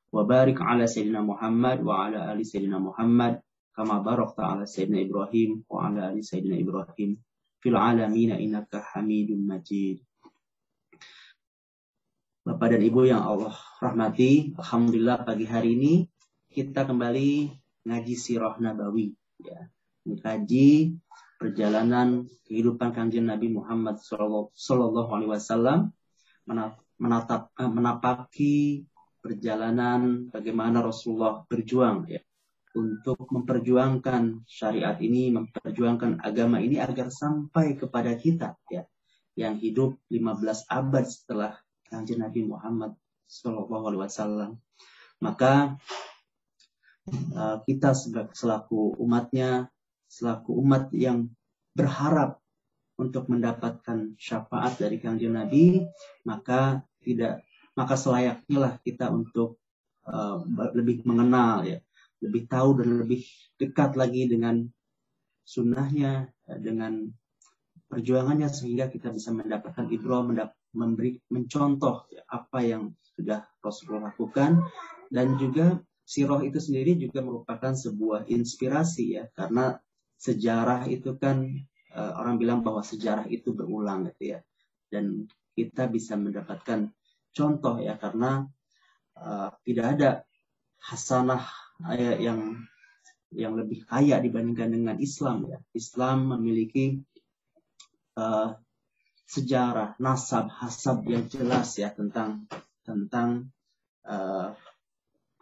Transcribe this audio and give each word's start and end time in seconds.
Wa 0.08 0.24
barik 0.24 0.56
ala 0.64 0.88
sayyidina 0.88 1.20
Muhammad 1.20 1.84
wa 1.84 2.08
ala 2.08 2.32
ali 2.32 2.48
sayyidina 2.48 2.80
Muhammad 2.80 3.44
kama 3.76 4.00
barakta 4.00 4.56
ala 4.56 4.64
sayyidina 4.64 5.04
Ibrahim 5.04 5.68
wa 5.68 5.90
ala 5.90 6.08
ali 6.08 6.24
sayyidina 6.24 6.56
Ibrahim 6.56 7.20
fil 7.60 7.76
alamin 7.76 8.32
innaka 8.40 8.80
Hamidum 8.94 9.44
Majid. 9.44 10.00
Bapak 12.44 12.76
dan 12.76 12.84
Ibu 12.84 13.08
yang 13.08 13.24
Allah 13.24 13.56
rahmati, 13.80 14.52
alhamdulillah 14.56 15.24
pagi 15.24 15.48
hari 15.48 15.80
ini 15.80 15.94
kita 16.52 16.84
kembali 16.84 17.52
ngaji 17.88 18.14
sirah 18.16 18.56
nabawi 18.60 19.16
ya. 19.40 19.68
Mengkaji 20.04 20.92
perjalanan 21.44 22.24
kehidupan 22.48 22.96
kanjeng 22.96 23.28
Nabi 23.28 23.52
Muhammad 23.52 24.00
sallallahu 24.00 25.12
alaihi 25.12 25.28
wasallam 25.28 25.92
menatap 26.96 27.52
eh, 27.60 27.68
menapaki 27.68 28.88
perjalanan 29.20 30.32
bagaimana 30.32 30.80
Rasulullah 30.80 31.44
berjuang 31.44 32.08
ya 32.08 32.24
untuk 32.74 33.30
memperjuangkan 33.30 34.48
syariat 34.48 34.98
ini, 34.98 35.30
memperjuangkan 35.30 36.24
agama 36.24 36.58
ini 36.58 36.82
agar 36.82 37.08
sampai 37.08 37.78
kepada 37.78 38.18
kita 38.18 38.58
ya 38.66 38.82
yang 39.38 39.58
hidup 39.58 39.98
15 40.10 40.66
abad 40.72 41.04
setelah 41.06 41.52
kanjeng 41.86 42.22
Nabi 42.22 42.46
Muhammad 42.46 42.98
Shallallahu 43.30 43.84
Alaihi 43.90 44.02
Wasallam. 44.02 44.50
Maka 45.22 45.78
uh, 47.34 47.56
kita 47.62 47.94
selaku 48.34 48.98
umatnya, 48.98 49.70
selaku 50.14 50.62
umat 50.62 50.94
yang 50.94 51.26
berharap 51.74 52.38
untuk 52.94 53.26
mendapatkan 53.26 54.14
syafaat 54.14 54.78
dari 54.78 55.02
kanjeng 55.02 55.34
Nabi, 55.34 55.82
maka 56.22 56.86
tidak 57.02 57.42
maka 57.74 57.98
selayaknya 57.98 58.58
lah 58.62 58.74
kita 58.86 59.10
untuk 59.10 59.58
uh, 60.06 60.38
lebih 60.70 61.02
mengenal 61.02 61.66
ya. 61.66 61.82
Lebih 62.22 62.46
tahu 62.46 62.78
dan 62.78 63.02
lebih 63.02 63.26
dekat 63.58 63.98
lagi 63.98 64.30
dengan 64.30 64.62
sunnahnya, 65.42 66.30
dengan 66.46 67.10
perjuangannya 67.90 68.48
sehingga 68.48 68.88
kita 68.88 69.10
bisa 69.10 69.34
mendapatkan 69.34 69.90
ibro, 69.90 70.22
mendap 70.24 70.54
memberi 70.72 71.18
mencontoh 71.28 72.06
apa 72.30 72.58
yang 72.62 72.94
sudah 73.18 73.42
Rasulullah 73.60 74.14
lakukan. 74.14 74.62
Dan 75.10 75.36
juga 75.36 75.76
siroh 76.06 76.40
itu 76.46 76.62
sendiri 76.62 76.96
juga 76.96 77.20
merupakan 77.20 77.74
sebuah 77.74 78.30
inspirasi 78.30 79.20
ya. 79.20 79.26
Karena 79.34 79.76
sejarah 80.18 80.86
itu 80.88 81.16
kan 81.18 81.46
uh, 81.94 82.12
orang 82.18 82.36
bilang 82.40 82.60
bahwa 82.64 82.80
sejarah 82.82 83.26
itu 83.28 83.52
berulang 83.52 84.08
gitu 84.12 84.36
ya 84.36 84.40
dan 84.88 85.26
kita 85.54 85.86
bisa 85.90 86.18
mendapatkan 86.18 86.90
contoh 87.34 87.82
ya 87.82 87.98
karena 87.98 88.46
uh, 89.18 89.50
tidak 89.66 89.86
ada 89.98 90.10
hasanah 90.84 91.42
yang 92.22 92.62
yang 93.34 93.58
lebih 93.58 93.82
kaya 93.90 94.22
dibandingkan 94.22 94.70
dengan 94.70 94.96
Islam 95.02 95.50
ya. 95.50 95.58
Islam 95.74 96.38
memiliki 96.38 97.02
uh, 98.14 98.54
sejarah, 99.26 99.98
nasab, 99.98 100.52
hasab 100.54 101.02
yang 101.10 101.26
jelas 101.26 101.74
ya 101.74 101.90
tentang 101.90 102.46
tentang 102.86 103.50
uh, 104.06 104.54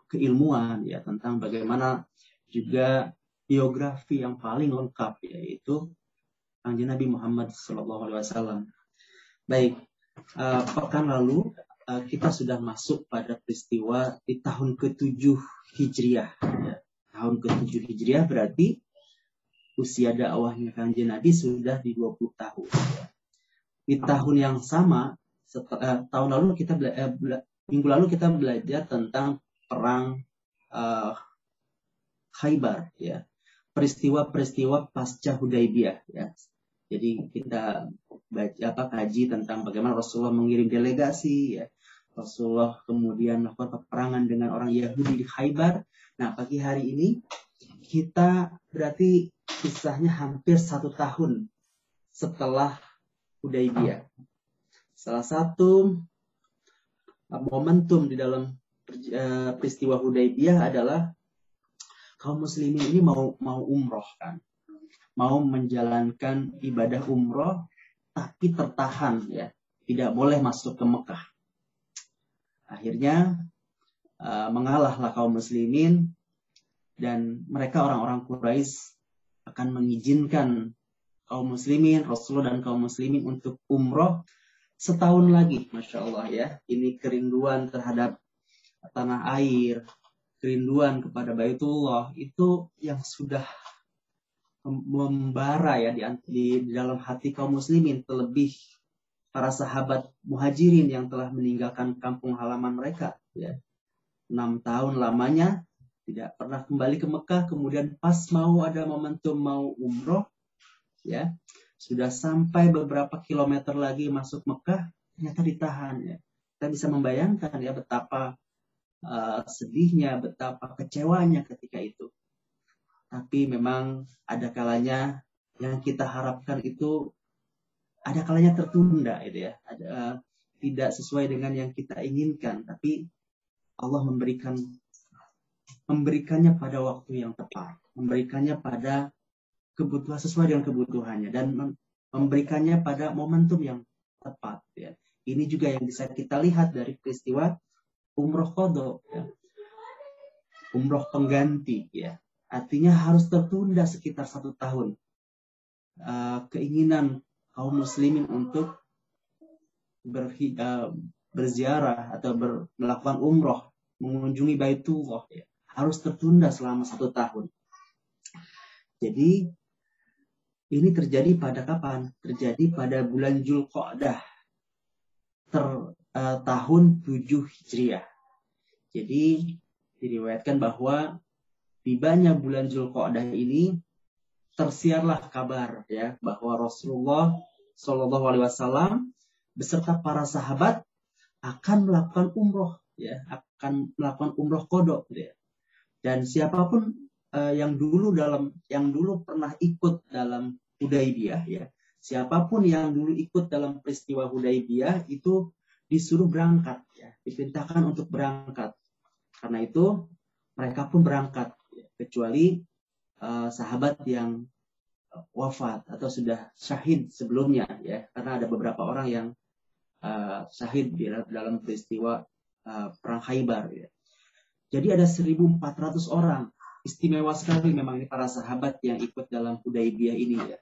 keilmuan 0.08 0.88
ya 0.88 1.04
tentang 1.04 1.36
bagaimana 1.36 2.08
juga 2.48 3.12
biografi 3.46 4.22
yang 4.22 4.38
paling 4.38 4.70
lengkap 4.72 5.22
yaitu 5.26 5.90
Kanjeng 6.62 6.94
Nabi 6.94 7.10
Muhammad 7.10 7.50
SAW. 7.50 8.70
Baik, 9.50 9.74
uh, 10.38 10.62
pekan 10.62 11.10
lalu 11.10 11.50
uh, 11.90 12.02
kita 12.06 12.30
sudah 12.30 12.62
masuk 12.62 13.10
pada 13.10 13.34
peristiwa 13.42 14.14
di 14.22 14.38
tahun 14.38 14.78
ke-7 14.78 15.18
Hijriah. 15.74 16.30
Ya. 16.38 16.76
Tahun 17.12 17.34
ke-7 17.42 17.72
Hijriah 17.90 18.24
berarti 18.30 18.78
usia 19.74 20.14
dakwahnya 20.14 20.70
Kanjeng 20.70 21.10
Nabi 21.10 21.34
sudah 21.34 21.82
di 21.82 21.98
20 21.98 22.30
tahun. 22.38 22.68
Ya. 22.70 23.04
Di 23.82 23.96
tahun 23.98 24.36
yang 24.38 24.56
sama, 24.62 25.18
setelah, 25.42 26.06
tahun 26.06 26.28
lalu 26.38 26.54
kita 26.54 26.78
bela, 26.78 26.94
eh, 26.94 27.10
bela, 27.10 27.42
minggu 27.66 27.88
lalu 27.90 28.06
kita 28.06 28.30
belajar 28.30 28.86
tentang 28.86 29.42
perang 29.66 30.22
uh, 30.70 31.18
Khaybar 32.32 32.94
ya. 32.96 33.26
Peristiwa-peristiwa 33.72 34.92
pasca 34.92 35.36
Hudaybiyah 35.36 36.04
ya. 36.12 36.30
Jadi 36.92 37.32
kita 37.32 37.88
baca 38.28 38.64
apa 38.68 38.84
kaji 38.92 39.32
tentang 39.32 39.64
bagaimana 39.64 39.96
Rasulullah 39.96 40.32
mengirim 40.32 40.68
delegasi 40.68 41.56
ya 41.56 41.66
Rasulullah 42.12 42.76
kemudian 42.84 43.40
melakukan 43.40 43.80
peperangan 43.80 44.28
dengan 44.28 44.52
orang 44.52 44.68
Yahudi 44.68 45.24
di 45.24 45.24
Khaybar. 45.24 45.80
Nah, 46.20 46.36
pagi 46.36 46.60
hari 46.60 46.92
ini 46.92 47.08
kita 47.80 48.52
berarti 48.68 49.32
kisahnya 49.48 50.12
hampir 50.12 50.60
satu 50.60 50.92
tahun 50.92 51.48
setelah 52.12 52.76
Hudaybiyah. 53.40 54.04
Salah 54.92 55.24
satu 55.24 56.04
momentum 57.32 58.12
di 58.12 58.16
dalam 58.20 58.52
uh, 58.92 59.50
peristiwa 59.56 59.96
Hudaybiyah 59.96 60.68
adalah 60.68 61.16
kaum 62.22 62.46
muslimin 62.46 62.86
ini 62.86 63.02
mau 63.02 63.34
mau 63.42 63.66
umroh 63.66 64.06
kan. 64.22 64.38
Mau 65.18 65.42
menjalankan 65.42 66.62
ibadah 66.62 67.02
umroh 67.10 67.66
tapi 68.14 68.54
tertahan 68.54 69.26
ya. 69.26 69.50
Tidak 69.82 70.14
boleh 70.14 70.38
masuk 70.38 70.78
ke 70.78 70.86
Mekah. 70.86 71.22
Akhirnya 72.70 73.34
uh, 74.22 74.48
mengalahlah 74.54 75.10
kaum 75.10 75.34
muslimin 75.34 76.14
dan 76.94 77.42
mereka 77.50 77.82
orang-orang 77.82 78.22
Quraisy 78.22 78.94
akan 79.50 79.82
mengizinkan 79.82 80.70
kaum 81.26 81.50
muslimin, 81.50 82.06
Rasulullah 82.06 82.54
dan 82.54 82.62
kaum 82.62 82.86
muslimin 82.86 83.26
untuk 83.26 83.58
umroh 83.66 84.22
setahun 84.78 85.26
lagi, 85.34 85.66
masya 85.74 86.06
Allah 86.06 86.26
ya. 86.30 86.46
Ini 86.70 87.02
kerinduan 87.02 87.66
terhadap 87.74 88.22
tanah 88.94 89.26
air, 89.34 89.82
kerinduan 90.42 90.98
kepada 90.98 91.38
Baitullah 91.38 92.10
itu 92.18 92.66
yang 92.82 92.98
sudah 92.98 93.46
membara 94.66 95.78
ya 95.78 95.94
di, 95.94 96.02
di, 96.26 96.44
dalam 96.74 96.98
hati 96.98 97.30
kaum 97.30 97.62
muslimin 97.62 98.02
terlebih 98.02 98.50
para 99.30 99.54
sahabat 99.54 100.10
muhajirin 100.26 100.90
yang 100.90 101.06
telah 101.06 101.30
meninggalkan 101.30 101.94
kampung 102.02 102.34
halaman 102.34 102.74
mereka 102.74 103.14
ya. 103.38 103.54
Enam 104.26 104.58
tahun 104.58 104.98
lamanya 104.98 105.62
tidak 106.02 106.34
pernah 106.34 106.66
kembali 106.66 106.96
ke 106.98 107.06
Mekah 107.06 107.42
kemudian 107.46 107.94
pas 108.02 108.18
mau 108.34 108.66
ada 108.66 108.82
momentum 108.82 109.38
mau 109.38 109.70
umroh 109.78 110.26
ya 111.06 111.30
sudah 111.78 112.10
sampai 112.10 112.70
beberapa 112.70 113.18
kilometer 113.22 113.74
lagi 113.78 114.10
masuk 114.10 114.42
Mekah 114.42 114.90
ternyata 115.14 115.40
ditahan 115.42 115.96
ya. 116.02 116.16
Kita 116.58 116.66
bisa 116.70 116.86
membayangkan 116.90 117.58
ya 117.58 117.74
betapa 117.74 118.38
uh, 119.06 119.42
sedihnya 119.46 120.18
betapa 120.22 120.74
kecewanya 120.78 121.42
ketika 121.46 121.78
itu. 121.82 122.10
Tapi 123.12 123.44
memang 123.44 124.08
ada 124.24 124.48
kalanya 124.48 125.20
yang 125.60 125.84
kita 125.84 126.08
harapkan 126.08 126.64
itu 126.64 127.12
ada 128.02 128.24
kalanya 128.24 128.56
tertunda 128.56 129.20
itu 129.22 129.50
ya. 129.50 129.52
Ada 129.68 129.86
uh, 129.86 130.14
tidak 130.62 130.90
sesuai 130.94 131.28
dengan 131.28 131.52
yang 131.52 131.70
kita 131.74 132.00
inginkan. 132.00 132.64
Tapi 132.64 133.06
Allah 133.82 134.02
memberikan 134.06 134.56
memberikannya 135.90 136.56
pada 136.56 136.78
waktu 136.80 137.26
yang 137.26 137.34
tepat, 137.34 137.76
memberikannya 137.98 138.56
pada 138.62 139.10
kebutuhan 139.74 140.18
sesuai 140.22 140.54
dengan 140.54 140.64
kebutuhannya. 140.64 141.30
Dan 141.34 141.76
memberikannya 142.12 142.80
pada 142.80 143.10
momentum 143.10 143.60
yang 143.60 143.80
tepat 144.22 144.62
ya. 144.78 144.94
Ini 145.22 145.46
juga 145.46 145.70
yang 145.70 145.86
bisa 145.86 146.10
kita 146.10 146.38
lihat 146.42 146.74
dari 146.74 146.98
peristiwa 146.98 147.54
umroh 148.22 148.54
kodo 148.54 149.02
ya. 149.10 149.26
Umroh 150.78 151.04
pengganti 151.10 151.90
ya. 151.90 152.16
Artinya 152.46 152.94
harus 152.94 153.26
tertunda 153.26 153.84
sekitar 153.84 154.24
satu 154.30 154.54
tahun. 154.54 154.94
Uh, 155.98 156.48
keinginan 156.48 157.20
kaum 157.52 157.84
muslimin 157.84 158.24
untuk 158.30 158.78
berhi, 160.06 160.56
uh, 160.56 160.94
berziarah 161.34 162.16
atau 162.16 162.32
ber, 162.32 162.52
melakukan 162.80 163.20
umroh, 163.20 163.74
mengunjungi 164.00 164.56
Baitullah 164.56 165.28
ya 165.28 165.44
harus 165.76 166.00
tertunda 166.00 166.52
selama 166.52 166.84
satu 166.84 167.08
tahun. 167.12 167.48
Jadi 169.00 169.50
ini 170.72 170.88
terjadi 170.94 171.36
pada 171.36 171.66
kapan? 171.66 172.12
Terjadi 172.22 172.72
pada 172.72 173.04
bulan 173.04 173.42
Julqa'dah 173.42 174.20
ter 175.52 175.64
uh, 176.16 176.36
tahun 176.44 177.04
7 177.04 177.28
Hijriah. 177.28 178.06
Jadi 178.92 179.56
diriwayatkan 179.98 180.60
bahwa 180.60 181.16
tibanya 181.82 182.36
bulan 182.36 182.68
Julqa'dah 182.68 183.32
ini 183.32 183.80
tersiarlah 184.52 185.32
kabar 185.32 185.88
ya 185.88 186.20
bahwa 186.20 186.68
Rasulullah 186.68 187.32
Shallallahu 187.72 188.24
alaihi 188.28 188.44
wasallam 188.44 189.16
beserta 189.56 189.96
para 189.98 190.28
sahabat 190.28 190.84
akan 191.40 191.88
melakukan 191.88 192.36
umroh 192.36 192.76
ya 193.00 193.24
akan 193.32 193.96
melakukan 193.96 194.32
umroh 194.36 194.64
kodok 194.68 195.08
ya. 195.10 195.32
Dan 196.04 196.28
siapa 196.28 196.68
pun 196.68 196.92
uh, 197.32 197.52
yang 197.56 197.80
dulu 197.80 198.12
dalam 198.12 198.52
yang 198.68 198.92
dulu 198.92 199.24
pernah 199.24 199.56
ikut 199.58 200.04
dalam 200.12 200.60
Hudaibiyah 200.78 201.42
ya 201.48 201.64
siapa 202.02 202.50
pun 202.50 202.66
yang 202.66 202.90
dulu 202.90 203.14
ikut 203.14 203.46
dalam 203.46 203.78
peristiwa 203.78 204.26
Hudaibiyah 204.26 205.06
itu 205.06 205.54
disuruh 205.86 206.26
berangkat 206.26 206.82
ya 206.98 207.14
diperintahkan 207.22 207.82
untuk 207.86 208.10
berangkat 208.10 208.74
karena 209.42 209.58
itu 209.66 210.06
mereka 210.54 210.86
pun 210.86 211.02
berangkat 211.02 211.50
kecuali 211.98 212.62
uh, 213.18 213.50
sahabat 213.50 213.98
yang 214.06 214.46
wafat 215.34 215.84
atau 215.90 216.08
sudah 216.08 216.48
syahid 216.56 217.10
sebelumnya 217.12 217.68
ya 217.84 218.06
karena 218.16 218.40
ada 218.40 218.46
beberapa 218.48 218.80
orang 218.86 219.06
yang 219.10 219.26
uh, 220.00 220.48
syahid 220.48 220.94
di 220.94 221.10
dalam 221.10 221.60
peristiwa 221.60 222.24
uh, 222.64 222.88
perang 222.96 223.20
Khaybar 223.20 223.68
ya 223.74 223.92
jadi 224.72 224.96
ada 224.96 225.04
1.400 225.04 225.60
orang. 226.08 226.48
Istimewa 226.82 227.36
sekali 227.36 227.70
memang 227.76 228.00
ini 228.00 228.08
para 228.08 228.24
sahabat 228.26 228.80
yang 228.82 228.98
ikut 228.98 229.28
dalam 229.28 229.60
Hudaibiyah 229.60 230.16
ini 230.16 230.40
ya. 230.40 230.58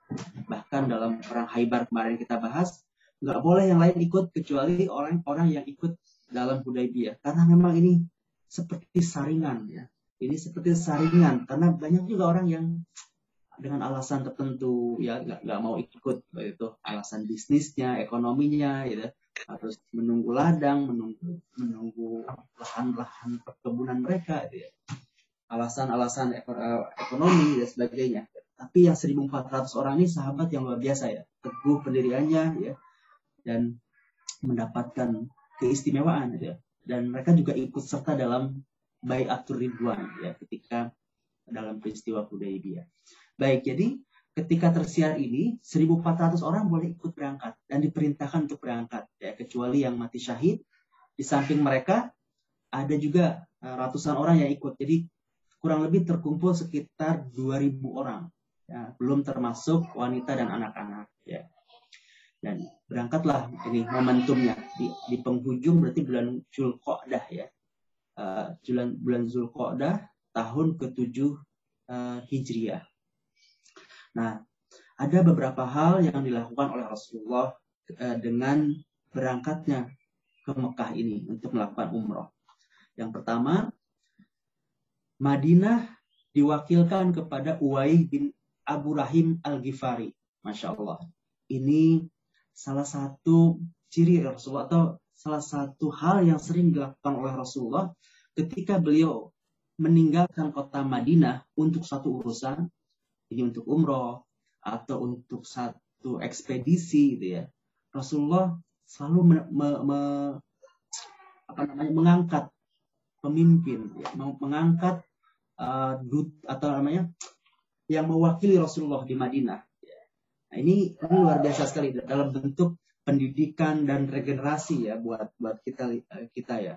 Bahkan 0.51 0.91
dalam 0.91 1.23
perang 1.23 1.47
Haibar 1.47 1.87
kemarin 1.87 2.19
kita 2.19 2.37
bahas, 2.43 2.83
nggak 3.23 3.41
boleh 3.41 3.71
yang 3.71 3.79
lain 3.81 3.97
ikut 4.03 4.35
kecuali 4.35 4.91
orang-orang 4.91 5.63
yang 5.63 5.65
ikut 5.65 5.95
dalam 6.29 6.61
Hudaibiyah. 6.67 7.23
Karena 7.23 7.47
memang 7.47 7.79
ini 7.79 8.03
seperti 8.51 8.99
saringan 8.99 9.71
ya. 9.71 9.87
Ini 10.19 10.37
seperti 10.37 10.75
saringan 10.75 11.47
karena 11.47 11.71
banyak 11.71 12.05
juga 12.11 12.35
orang 12.35 12.47
yang 12.51 12.67
dengan 13.61 13.87
alasan 13.87 14.27
tertentu 14.27 14.99
ya 14.99 15.23
nggak, 15.23 15.61
mau 15.63 15.79
ikut 15.79 16.27
itu 16.43 16.67
alasan 16.83 17.29
bisnisnya, 17.31 18.03
ekonominya 18.03 18.89
gitu 18.91 19.09
harus 19.49 19.81
menunggu 19.95 20.31
ladang, 20.35 20.91
menunggu 20.91 21.41
menunggu 21.57 22.27
lahan-lahan 22.61 23.41
perkebunan 23.41 24.03
mereka, 24.03 24.45
gitu 24.51 24.69
ya. 24.69 24.71
alasan-alasan 25.51 26.37
eh, 26.37 26.45
ekonomi 27.01 27.59
dan 27.59 27.69
sebagainya. 27.69 28.23
Tapi 28.61 28.87
yang 28.87 28.97
1.400 28.97 29.81
orang 29.81 29.95
ini 29.99 30.07
sahabat 30.07 30.53
yang 30.53 30.69
luar 30.69 30.77
biasa 30.77 31.05
ya, 31.09 31.23
teguh 31.41 31.81
pendiriannya 31.81 32.45
ya, 32.61 32.75
dan 33.43 33.81
mendapatkan 34.45 35.27
keistimewaan 35.57 36.37
ya. 36.37 36.61
Dan 36.81 37.13
mereka 37.13 37.37
juga 37.37 37.53
ikut 37.53 37.85
serta 37.85 38.17
dalam 38.17 38.57
Bayatul 39.01 39.65
Ridwan 39.65 40.21
ya 40.21 40.37
ketika 40.37 40.93
dalam 41.49 41.81
peristiwa 41.81 42.25
Hudaybiyah. 42.29 42.85
Baik, 43.41 43.65
jadi 43.65 43.97
ketika 44.37 44.71
tersiar 44.71 45.17
ini 45.19 45.59
1.400 45.65 46.41
orang 46.45 46.69
boleh 46.69 46.95
ikut 46.95 47.13
berangkat 47.17 47.57
dan 47.67 47.79
diperintahkan 47.83 48.47
untuk 48.47 48.63
berangkat 48.63 49.09
ya 49.19 49.33
kecuali 49.35 49.83
yang 49.83 49.97
mati 49.97 50.21
syahid. 50.21 50.63
Di 51.17 51.25
samping 51.27 51.61
mereka 51.61 52.09
ada 52.73 52.95
juga 52.97 53.45
uh, 53.61 53.77
ratusan 53.77 54.17
orang 54.17 54.45
yang 54.47 54.51
ikut. 54.53 54.79
Jadi 54.79 55.05
kurang 55.61 55.85
lebih 55.85 56.09
terkumpul 56.09 56.57
sekitar 56.57 57.29
2.000 57.37 57.77
orang 57.93 58.29
ya 58.71 58.95
belum 58.97 59.27
termasuk 59.27 59.93
wanita 59.99 60.39
dan 60.39 60.49
anak-anak 60.49 61.11
ya. 61.27 61.45
Dan 62.41 62.65
berangkatlah 62.91 63.47
ini 63.71 63.87
momentumnya 63.87 64.59
di, 64.75 64.91
di 65.07 65.17
penghujung 65.23 65.79
berarti 65.79 66.03
bulan 66.03 66.43
Zulqa'dah 66.51 67.25
ya 67.31 67.47
uh, 68.19 68.59
bulan 68.67 68.89
bulan 68.99 69.23
Zulqa'dah 69.31 69.95
tahun 70.35 70.75
ke-7 70.75 71.17
uh, 71.87 72.19
Hijriah 72.27 72.83
Nah, 74.15 74.43
ada 74.99 75.19
beberapa 75.23 75.63
hal 75.63 76.03
yang 76.03 76.21
dilakukan 76.27 76.69
oleh 76.75 76.87
Rasulullah 76.87 77.55
eh, 77.95 78.17
dengan 78.19 78.75
berangkatnya 79.11 79.91
ke 80.43 80.51
Mekah 80.55 80.91
ini 80.99 81.27
untuk 81.31 81.55
melakukan 81.55 81.95
umroh. 81.95 82.29
Yang 82.99 83.11
pertama, 83.21 83.71
Madinah 85.21 85.95
diwakilkan 86.35 87.13
kepada 87.13 87.61
Uwai 87.61 88.07
bin 88.09 88.33
Abu 88.67 88.97
Rahim 88.97 89.39
Al-Ghifari. 89.43 90.15
Masya 90.41 90.73
Allah. 90.73 91.05
Ini 91.51 92.07
salah 92.61 92.85
satu 92.85 93.57
ciri 93.89 94.21
Rasulullah 94.21 94.69
atau 94.69 94.85
salah 95.17 95.41
satu 95.41 95.89
hal 95.89 96.29
yang 96.29 96.37
sering 96.37 96.77
dilakukan 96.77 97.17
oleh 97.17 97.33
Rasulullah 97.33 97.89
ketika 98.37 98.77
beliau 98.77 99.33
meninggalkan 99.81 100.53
kota 100.53 100.85
Madinah 100.85 101.49
untuk 101.57 101.89
satu 101.89 102.21
urusan 102.21 102.69
ini 103.33 103.49
untuk 103.49 103.65
umroh 103.65 104.29
atau 104.61 105.09
untuk 105.09 105.49
satu 105.49 106.21
ekspedisi 106.21 107.17
gitu 107.17 107.27
ya 107.41 107.45
Rasulullah 107.97 108.61
selalu 108.85 109.21
me, 109.25 109.37
me, 109.49 109.69
me, 109.87 110.01
apa 111.49 111.61
namanya 111.65 111.93
mengangkat 111.97 112.45
pemimpin 113.25 113.89
ya, 113.97 114.09
mengangkat 114.17 115.01
uh, 115.57 115.97
dut 116.05 116.29
atau 116.45 116.69
namanya 116.77 117.09
yang 117.89 118.07
mewakili 118.07 118.61
Rasulullah 118.61 119.03
di 119.03 119.15
Madinah 119.19 119.59
ya. 119.59 119.70
Nah 120.51 120.57
ini 120.59 120.99
ini 120.99 121.15
luar 121.15 121.39
biasa 121.39 121.63
sekali 121.71 121.95
dalam 121.95 122.35
bentuk 122.35 122.75
pendidikan 123.07 123.87
dan 123.87 124.11
regenerasi 124.11 124.91
ya 124.91 124.99
buat 124.99 125.31
buat 125.39 125.63
kita 125.63 125.95
kita 126.35 126.55
ya. 126.59 126.75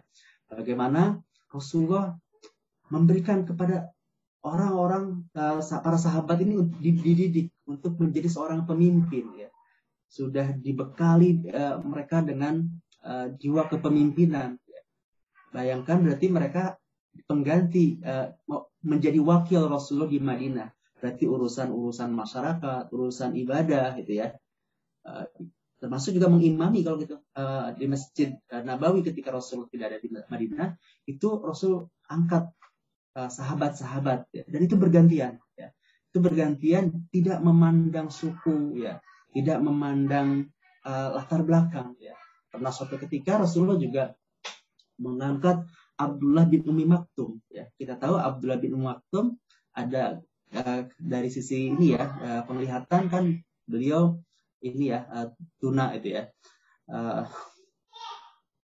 Bagaimana 0.48 1.18
Rasulullah 1.50 2.14
memberikan 2.94 3.44
kepada 3.44 3.90
orang-orang 4.46 5.26
uh, 5.34 5.58
para 5.62 5.98
sahabat 5.98 6.38
ini 6.46 6.62
dididik 6.80 7.50
untuk 7.66 7.98
menjadi 7.98 8.30
seorang 8.30 8.70
pemimpin 8.70 9.26
ya. 9.36 9.50
Sudah 10.06 10.54
dibekali 10.54 11.50
uh, 11.50 11.82
mereka 11.82 12.22
dengan 12.22 12.70
jiwa 13.36 13.68
kepemimpinan 13.68 14.56
ya. 14.64 14.82
bayangkan 15.52 16.00
berarti 16.00 16.32
mereka 16.32 16.80
pengganti 17.28 18.00
menjadi 18.80 19.20
wakil 19.20 19.68
Rasulullah 19.68 20.08
di 20.08 20.24
Madinah 20.24 20.72
berarti 21.04 21.28
urusan-urusan 21.28 22.08
masyarakat 22.16 22.88
urusan 22.96 23.36
ibadah 23.36 24.00
gitu 24.00 24.24
ya. 24.24 24.32
Uh, 25.04 25.28
termasuk 25.84 26.16
juga 26.16 26.32
mengimami 26.32 26.80
kalau 26.80 26.96
gitu 26.96 27.20
uh, 27.36 27.76
di 27.76 27.92
masjid 27.92 28.40
Nabawi 28.48 29.04
ketika 29.04 29.36
Rasul 29.36 29.68
tidak 29.68 29.92
ada 29.92 30.00
di 30.00 30.08
Madinah 30.16 30.80
itu 31.12 31.44
Rasul 31.44 31.92
angkat 32.08 32.48
Eh, 33.14 33.30
sahabat-sahabat 33.30 34.26
ya. 34.34 34.42
dan 34.50 34.60
itu 34.66 34.74
bergantian 34.74 35.38
ya. 35.54 35.70
Itu 36.10 36.18
bergantian 36.18 37.06
tidak 37.14 37.46
memandang 37.46 38.10
suku 38.10 38.82
ya. 38.82 38.98
Tidak 39.30 39.62
memandang 39.62 40.50
latar 40.84 41.46
belakang 41.46 41.94
ya. 42.02 42.18
Pernah 42.50 42.74
suatu 42.74 42.98
ketika 42.98 43.38
Rasulullah 43.38 43.78
juga 43.78 44.18
mengangkat 44.98 45.62
Abdullah 45.94 46.50
bin 46.50 46.66
Umi 46.66 46.90
Maktum 46.90 47.38
ya. 47.54 47.70
Kita 47.78 48.02
tahu 48.02 48.18
Abdullah 48.18 48.58
bin 48.58 48.74
Umi 48.78 48.90
Maktum 48.90 49.38
ada 49.78 50.18
uh, 50.54 50.88
dari 50.98 51.30
sisi 51.34 51.74
ini 51.74 51.98
ya 51.98 52.06
uh, 52.06 52.42
penglihatan 52.46 53.10
kan 53.10 53.24
beliau 53.66 54.22
ini 54.64 54.94
ya 54.94 55.06
uh, 55.10 55.28
tuna 55.60 55.92
itu 55.98 56.16
ya. 56.16 56.30
Uh, 56.88 57.26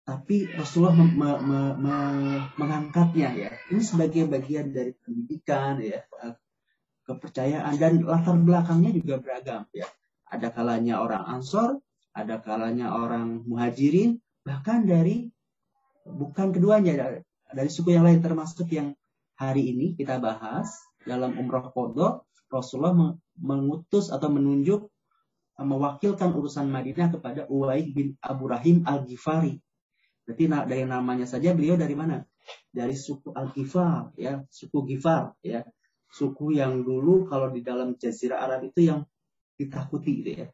tapi 0.03 0.51
Rasulullah 0.51 0.99
me, 0.99 1.07
me, 1.15 1.31
me, 1.47 1.61
me, 1.79 1.97
mengangkatnya 2.59 3.29
ya. 3.39 3.51
Ini 3.71 3.83
sebagai 3.87 4.27
bagian 4.27 4.75
dari 4.75 4.99
pendidikan 4.99 5.79
ya 5.79 6.03
eh, 6.03 6.35
kepercayaan. 7.07 7.79
Dan 7.79 8.03
latar 8.03 8.35
belakangnya 8.35 8.99
juga 8.99 9.23
beragam 9.23 9.62
ya. 9.71 9.87
Ada 10.27 10.51
kalanya 10.51 10.99
orang 11.07 11.23
Ansor 11.23 11.79
ada 12.12 12.41
kalanya 12.45 12.93
orang 12.93 13.45
Muhajirin 13.49 14.21
bahkan 14.45 14.85
dari 14.85 15.33
bukan 16.05 16.53
keduanya 16.53 17.25
dari 17.53 17.71
suku 17.73 17.97
yang 17.97 18.05
lain 18.05 18.21
termasuk 18.21 18.69
yang 18.69 18.93
hari 19.37 19.73
ini 19.73 19.97
kita 19.97 20.21
bahas 20.21 20.69
dalam 21.06 21.35
umroh 21.38 21.71
kodo 21.75 22.26
Rasulullah 22.52 23.16
mengutus 23.40 24.12
atau 24.12 24.28
menunjuk 24.28 24.92
mewakilkan 25.61 26.32
urusan 26.32 26.68
Madinah 26.68 27.12
kepada 27.12 27.44
Uwaid 27.49 27.92
bin 27.92 28.16
Abu 28.21 28.49
Rahim 28.50 28.82
Al-Ghifari. 28.85 29.56
Berarti 30.23 30.44
dari 30.49 30.85
namanya 30.87 31.26
saja 31.26 31.52
beliau 31.52 31.75
dari 31.76 31.92
mana? 31.92 32.23
Dari 32.73 32.94
suku 32.97 33.30
Al-Ghifar, 33.32 34.16
ya, 34.18 34.42
suku 34.49 34.78
Ghifar, 34.87 35.37
ya. 35.44 35.62
Suku 36.12 36.52
yang 36.52 36.85
dulu 36.85 37.25
kalau 37.25 37.49
di 37.49 37.64
dalam 37.64 37.97
Jazirah 37.97 38.44
Arab 38.44 38.68
itu 38.68 38.85
yang 38.92 39.00
ditakuti 39.56 40.21
gitu 40.21 40.30
ya. 40.44 40.49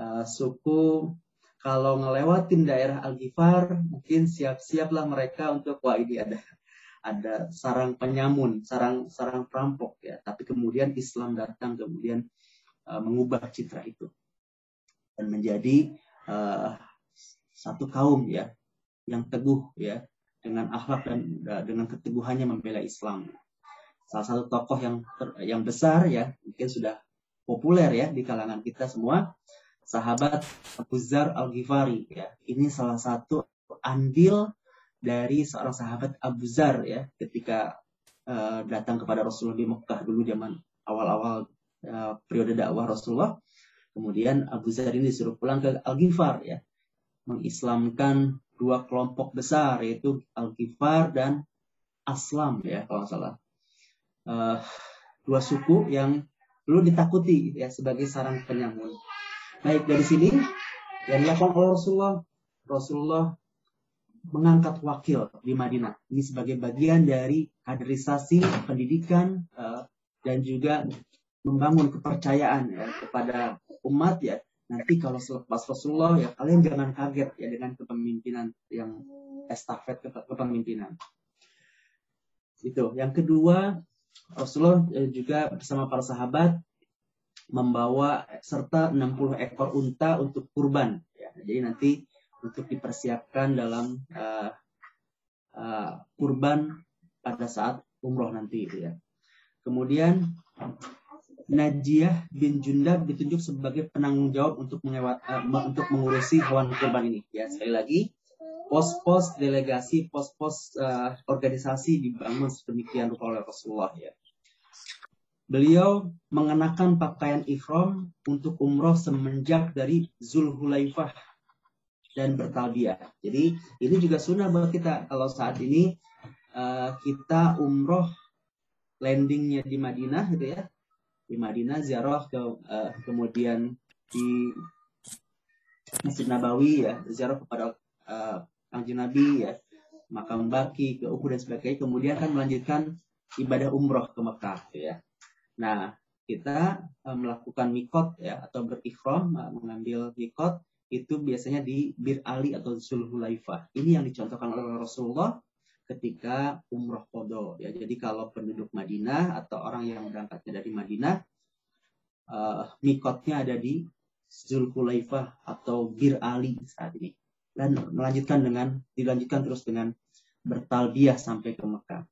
Uh, 0.00 0.24
suku 0.24 1.12
kalau 1.60 2.00
ngelewatin 2.00 2.64
daerah 2.64 3.04
Al-Ghifar, 3.04 3.80
mungkin 3.84 4.28
siap-siaplah 4.28 5.04
mereka 5.08 5.52
untuk 5.52 5.80
wah 5.84 5.96
ini 5.96 6.20
ada 6.20 6.40
ada 7.04 7.52
sarang 7.52 8.00
penyamun, 8.00 8.64
sarang 8.64 9.12
sarang 9.12 9.44
perampok 9.44 10.00
ya. 10.00 10.16
Tapi 10.24 10.48
kemudian 10.48 10.96
Islam 10.96 11.36
datang 11.36 11.76
kemudian 11.76 12.24
uh, 12.88 13.00
mengubah 13.04 13.44
citra 13.52 13.84
itu 13.84 14.08
dan 15.12 15.28
menjadi 15.28 15.92
uh, 16.26 16.80
satu 17.52 17.86
kaum 17.92 18.24
ya 18.32 18.50
yang 19.04 19.28
teguh 19.28 19.76
ya 19.76 20.00
dengan 20.40 20.72
akhlak 20.72 21.04
dan 21.04 21.20
uh, 21.44 21.62
dengan 21.62 21.84
keteguhannya 21.84 22.48
membela 22.48 22.80
Islam. 22.80 23.28
Salah 24.08 24.24
satu 24.24 24.42
tokoh 24.48 24.80
yang 24.80 24.96
ter, 25.20 25.28
yang 25.44 25.60
besar 25.60 26.08
ya 26.08 26.32
mungkin 26.40 26.68
sudah 26.72 26.96
populer 27.44 27.92
ya 27.92 28.06
di 28.08 28.24
kalangan 28.24 28.64
kita 28.64 28.88
semua 28.88 29.36
sahabat 29.84 30.40
Abu 30.80 30.96
Zar 30.96 31.36
Al 31.36 31.52
Ghifari 31.52 32.08
ya. 32.08 32.32
Ini 32.48 32.72
salah 32.72 32.96
satu 32.96 33.44
andil 33.84 34.48
dari 35.04 35.44
seorang 35.44 35.76
sahabat 35.76 36.16
Abu 36.24 36.48
Zar 36.48 36.80
ya 36.88 37.04
ketika 37.20 37.76
uh, 38.24 38.64
datang 38.64 38.96
kepada 38.96 39.20
Rasulullah 39.20 39.60
di 39.60 39.68
Mekah 39.68 40.00
dulu 40.00 40.24
zaman 40.24 40.56
awal-awal 40.88 41.44
uh, 41.84 42.16
periode 42.24 42.56
dakwah 42.56 42.88
Rasulullah 42.88 43.36
Kemudian 43.94 44.50
Abu 44.50 44.74
Zar 44.74 44.90
ini 44.90 45.14
disuruh 45.14 45.38
pulang 45.38 45.62
ke 45.62 45.78
Al-Ghifar 45.78 46.42
ya. 46.42 46.58
Mengislamkan 47.30 48.42
dua 48.58 48.84
kelompok 48.90 49.38
besar 49.38 49.80
yaitu 49.86 50.26
Al-Ghifar 50.34 51.14
dan 51.14 51.46
Aslam 52.02 52.60
ya 52.66 52.84
kalau 52.90 53.06
salah. 53.06 53.38
Uh, 54.26 54.58
dua 55.22 55.38
suku 55.38 55.94
yang 55.94 56.26
perlu 56.66 56.82
ditakuti 56.82 57.54
ya 57.54 57.70
sebagai 57.70 58.10
sarang 58.10 58.42
penyamun. 58.42 58.90
Baik 59.62 59.86
dari 59.86 60.02
sini 60.04 60.28
yang 61.06 61.22
dilakukan 61.22 61.54
oleh 61.54 61.70
Rasulullah, 61.78 62.14
Rasulullah 62.66 63.24
mengangkat 64.30 64.80
wakil 64.80 65.28
di 65.44 65.52
Madinah. 65.52 65.92
Ini 66.08 66.22
sebagai 66.24 66.56
bagian 66.56 67.04
dari 67.04 67.44
kaderisasi 67.64 68.40
pendidikan 68.64 69.44
uh, 69.56 69.84
dan 70.24 70.40
juga 70.40 70.88
membangun 71.44 71.92
kepercayaan 71.92 72.72
ya, 72.72 72.86
kepada 73.04 73.38
umat 73.84 74.24
ya. 74.24 74.40
Nanti 74.64 74.96
kalau 74.96 75.20
selepas 75.20 75.60
Rasulullah 75.68 76.16
ya 76.16 76.32
kalian 76.32 76.64
jangan 76.64 76.96
kaget 76.96 77.36
ya 77.36 77.48
dengan 77.52 77.76
kepemimpinan 77.76 78.48
yang 78.72 79.04
estafet 79.52 80.00
kepemimpinan. 80.08 80.96
Itu. 82.64 82.96
Yang 82.96 83.12
kedua 83.20 83.76
Rasulullah 84.32 84.88
eh, 84.96 85.12
juga 85.12 85.52
bersama 85.52 85.84
para 85.84 86.00
sahabat 86.00 86.56
membawa 87.52 88.24
serta 88.40 88.88
60 88.88 89.36
ekor 89.36 89.76
unta 89.76 90.16
untuk 90.16 90.48
kurban 90.56 90.96
ya. 91.12 91.28
Jadi 91.36 91.52
nanti 91.60 91.90
untuk 92.44 92.68
dipersiapkan 92.68 93.56
dalam 93.56 94.04
uh, 94.12 94.52
uh, 95.56 95.92
kurban 96.20 96.84
pada 97.24 97.48
saat 97.48 97.80
umroh 98.04 98.28
nanti 98.28 98.68
itu 98.68 98.84
ya 98.84 98.92
kemudian 99.64 100.36
Najiyah 101.44 102.32
bin 102.32 102.64
Jundab 102.64 103.04
ditunjuk 103.04 103.36
sebagai 103.36 103.92
penanggung 103.92 104.32
jawab 104.32 104.64
untuk 104.64 104.80
mengewat, 104.80 105.20
uh, 105.28 105.44
untuk 105.44 105.92
mengurusi 105.92 106.40
hewan 106.40 106.72
kurban 106.72 107.04
ini. 107.04 107.20
Ya, 107.36 107.52
sekali 107.52 107.72
lagi, 107.72 108.00
pos-pos 108.72 109.36
delegasi, 109.36 110.08
pos-pos 110.08 110.72
uh, 110.80 111.12
organisasi 111.28 112.00
dibangun 112.00 112.48
sedemikian 112.48 113.12
rupa 113.12 113.28
oleh 113.28 113.42
Rasulullah 113.44 113.92
ya. 113.92 114.12
Beliau 115.44 116.08
mengenakan 116.32 116.96
pakaian 116.96 117.44
ihram 117.44 118.08
untuk 118.24 118.56
umroh 118.64 118.96
semenjak 118.96 119.76
dari 119.76 120.08
Zulhulaifah 120.16 121.12
dan 122.14 122.38
bertalbiah. 122.38 122.96
Jadi 123.18 123.58
ini 123.82 123.96
juga 123.98 124.22
sunnah 124.22 124.46
buat 124.48 124.70
kita. 124.70 125.10
Kalau 125.10 125.26
saat 125.26 125.58
ini 125.58 125.98
uh, 126.54 126.94
kita 127.02 127.58
umroh 127.58 128.06
landingnya 129.02 129.66
di 129.66 129.76
Madinah 129.76 130.30
gitu 130.30 130.54
ya. 130.54 130.62
Di 131.26 131.34
Madinah 131.34 131.82
ziarah 131.82 132.22
ke 132.30 132.38
uh, 132.38 132.90
kemudian 133.02 133.74
di 134.14 134.54
Masjid 136.06 136.30
Nabawi 136.30 136.86
ya. 136.86 137.02
Ziarah 137.10 137.36
kepada 137.42 137.74
uh, 138.06 138.38
Nabi 138.70 139.44
ya. 139.44 139.58
Makam 140.14 140.46
Baki 140.46 141.02
ke 141.02 141.10
Uhud 141.10 141.34
dan 141.34 141.42
sebagainya. 141.42 141.82
Kemudian 141.82 142.14
kan 142.14 142.30
melanjutkan 142.30 142.94
ibadah 143.42 143.74
umroh 143.74 144.06
ke 144.14 144.20
Mekah 144.22 144.60
ya. 144.70 145.02
Nah 145.58 145.98
kita 146.24 146.80
melakukan 147.04 147.68
mikot 147.68 148.16
ya 148.16 148.40
atau 148.40 148.64
berikhram 148.64 149.36
uh, 149.36 149.52
mengambil 149.52 150.16
mikot 150.16 150.56
itu 150.94 151.18
biasanya 151.18 151.66
di 151.66 151.90
Bir 151.98 152.22
Ali 152.22 152.54
atau 152.54 152.78
Zulhulaifah 152.78 153.74
ini 153.74 153.98
yang 153.98 154.06
dicontohkan 154.06 154.54
oleh 154.54 154.78
Rasulullah 154.78 155.34
ketika 155.90 156.62
umroh 156.70 157.04
kodo 157.10 157.58
ya. 157.58 157.74
Jadi 157.74 157.98
kalau 157.98 158.30
penduduk 158.30 158.70
Madinah 158.70 159.34
atau 159.44 159.58
orang 159.60 159.90
yang 159.90 160.06
berangkatnya 160.06 160.62
dari 160.62 160.70
Madinah 160.70 161.14
uh, 162.30 162.64
mikotnya 162.80 163.42
ada 163.42 163.58
di 163.58 163.84
Zulhulaifah 164.30 165.44
atau 165.44 165.90
Bir 165.90 166.22
Ali 166.22 166.56
saat 166.70 166.94
ini. 166.96 167.12
Dan 167.54 167.74
melanjutkan 167.94 168.42
dengan 168.42 168.82
dilanjutkan 168.98 169.46
terus 169.46 169.62
dengan 169.62 169.94
bertalbiah 170.42 171.14
sampai 171.14 171.54
ke 171.54 171.62
Mekah. 171.62 172.02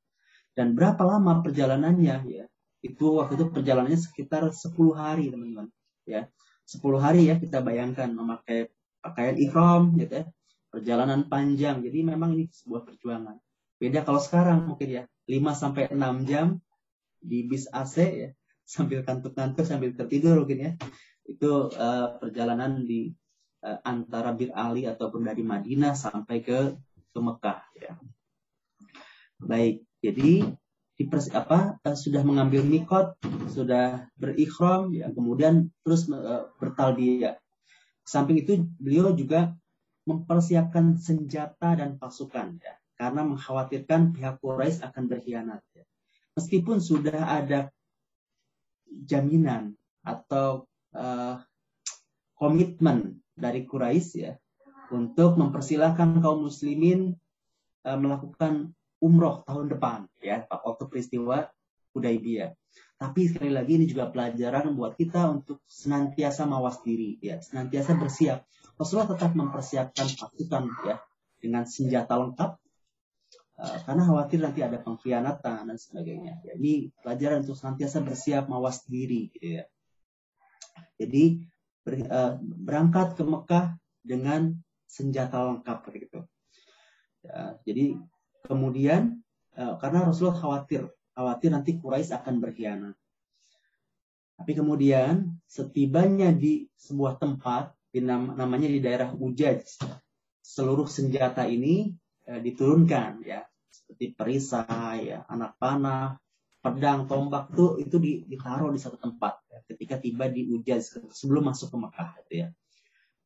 Dan 0.55 0.79
berapa 0.79 1.03
lama 1.03 1.43
perjalanannya 1.43 2.17
ya? 2.31 2.47
Itu 2.83 3.19
waktu 3.19 3.39
itu 3.39 3.47
perjalanannya 3.51 3.99
sekitar 3.99 4.47
10 4.51 4.75
hari 4.95 5.31
teman-teman 5.31 5.71
ya 6.03 6.27
10 6.73 6.81
hari 7.05 7.29
ya 7.29 7.37
kita 7.37 7.61
bayangkan 7.61 8.09
memakai 8.09 8.73
pakaian 9.05 9.37
ihram 9.37 9.93
gitu 10.01 10.23
ya. 10.23 10.25
Perjalanan 10.73 11.29
panjang. 11.29 11.85
Jadi 11.85 11.99
memang 12.01 12.33
ini 12.33 12.49
sebuah 12.49 12.89
perjuangan. 12.89 13.37
Beda 13.77 14.01
kalau 14.07 14.23
sekarang 14.23 14.65
mungkin 14.65 14.89
ya. 14.89 15.05
5 15.29 15.39
sampai 15.55 15.93
6 15.93 16.29
jam 16.29 16.57
di 17.21 17.45
bis 17.45 17.69
AC 17.69 17.97
ya. 18.01 18.31
Sambil 18.73 19.05
kantuk-kantuk 19.05 19.69
sambil 19.69 19.93
tertidur 19.93 20.41
mungkin 20.41 20.59
ya. 20.65 20.73
Itu 21.29 21.69
uh, 21.69 22.17
perjalanan 22.17 22.89
di 22.89 23.13
uh, 23.61 23.79
antara 23.85 24.33
Bir 24.33 24.55
Ali 24.57 24.89
ataupun 24.89 25.29
dari 25.29 25.45
Madinah 25.45 25.93
sampai 25.93 26.41
ke 26.41 26.73
ke 27.13 27.19
Mekah 27.21 27.61
ya. 27.77 27.93
Baik, 29.43 29.85
jadi 30.01 30.47
di 30.97 31.09
pers, 31.09 31.33
apa 31.33 31.81
uh, 31.83 31.97
sudah 31.97 32.21
mengambil 32.23 32.63
mikot, 32.63 33.17
sudah 33.49 34.07
berikhram 34.15 34.93
ya, 34.93 35.09
kemudian 35.09 35.73
terus 35.83 36.07
uh, 36.13 36.53
bertalbiyah. 36.61 37.41
Samping 38.05 38.45
itu 38.45 38.67
beliau 38.77 39.15
juga 39.17 39.55
mempersiapkan 40.05 40.99
senjata 40.99 41.79
dan 41.79 41.95
pasukan 41.97 42.59
ya 42.59 42.75
karena 42.99 43.23
mengkhawatirkan 43.23 44.15
pihak 44.15 44.43
Quraisy 44.43 44.83
akan 44.83 45.05
berkhianat. 45.07 45.63
Ya. 45.75 45.87
Meskipun 46.39 46.83
sudah 46.83 47.19
ada 47.19 47.71
jaminan 49.07 49.79
atau 50.03 50.67
uh, 50.95 51.39
komitmen 52.35 53.23
dari 53.39 53.65
Quraisy 53.65 54.15
ya 54.19 54.35
untuk 54.93 55.41
mempersilahkan 55.41 56.21
kaum 56.21 56.45
muslimin 56.45 57.17
melakukan 57.83 58.77
umroh 59.03 59.43
tahun 59.45 59.67
depan 59.75 60.07
ya 60.23 60.47
waktu 60.49 60.85
peristiwa 60.87 61.51
Hudaybiyah. 61.93 62.55
Tapi 62.97 63.27
sekali 63.27 63.51
lagi 63.51 63.83
ini 63.83 63.87
juga 63.91 64.09
pelajaran 64.09 64.73
buat 64.79 64.95
kita 64.95 65.27
untuk 65.27 65.61
senantiasa 65.67 66.47
mawas 66.47 66.81
diri 66.87 67.19
ya, 67.19 67.43
senantiasa 67.43 67.99
bersiap. 67.99 68.47
Rasulullah 68.79 69.11
tetap 69.13 69.35
mempersiapkan 69.35 70.07
pasukan 70.07 70.65
ya 70.87 70.97
dengan 71.43 71.67
senjata 71.67 72.15
lengkap 72.15 72.63
Eh, 73.63 73.79
karena 73.87 74.03
khawatir 74.03 74.43
nanti 74.43 74.61
ada 74.65 74.81
pengkhianatan 74.83 75.71
dan 75.71 75.79
sebagainya. 75.79 76.43
Ya, 76.43 76.59
ini 76.59 76.91
pelajaran 76.99 77.47
untuk 77.47 77.55
senantiasa 77.55 78.03
bersiap 78.03 78.51
mawas 78.51 78.83
diri, 78.91 79.31
gitu 79.31 79.63
ya. 79.63 79.65
Jadi 80.99 81.47
ber, 81.87 81.95
uh, 82.11 82.35
berangkat 82.41 83.15
ke 83.15 83.23
Mekah 83.23 83.77
dengan 84.03 84.57
senjata 84.91 85.47
lengkap, 85.47 85.79
gitu. 85.95 86.21
Ya, 87.23 87.61
jadi 87.63 88.03
kemudian 88.53 89.25
uh, 89.57 89.81
karena 89.81 90.05
Rasulullah 90.05 90.37
khawatir, 90.37 90.93
khawatir 91.17 91.49
nanti 91.49 91.81
Quraisy 91.81 92.13
akan 92.13 92.35
berkhianat. 92.45 92.95
Tapi 94.37 94.53
kemudian 94.53 95.41
setibanya 95.49 96.29
di 96.35 96.69
sebuah 96.77 97.17
tempat, 97.17 97.73
di 97.89 98.05
nam 98.05 98.37
namanya 98.37 98.69
di 98.69 98.81
daerah 98.85 99.13
Ujaj, 99.17 99.81
seluruh 100.45 100.85
senjata 100.85 101.49
ini 101.49 101.95
Eh, 102.23 102.39
diturunkan 102.39 103.27
ya 103.27 103.43
seperti 103.67 104.15
perisai, 104.15 105.11
ya, 105.11 105.27
anak 105.27 105.59
panah, 105.59 106.15
pedang, 106.63 107.11
tombak 107.11 107.51
tuh 107.51 107.83
itu 107.83 107.99
ditaruh 107.99 108.71
di 108.71 108.79
satu 108.79 108.95
tempat 108.95 109.43
ya, 109.51 109.59
ketika 109.67 109.99
tiba 109.99 110.31
di 110.31 110.47
Ujaz 110.47 111.03
sebelum 111.11 111.51
masuk 111.51 111.75
ke 111.75 111.77
Mekah 111.83 112.09
gitu 112.23 112.35
ya. 112.47 112.49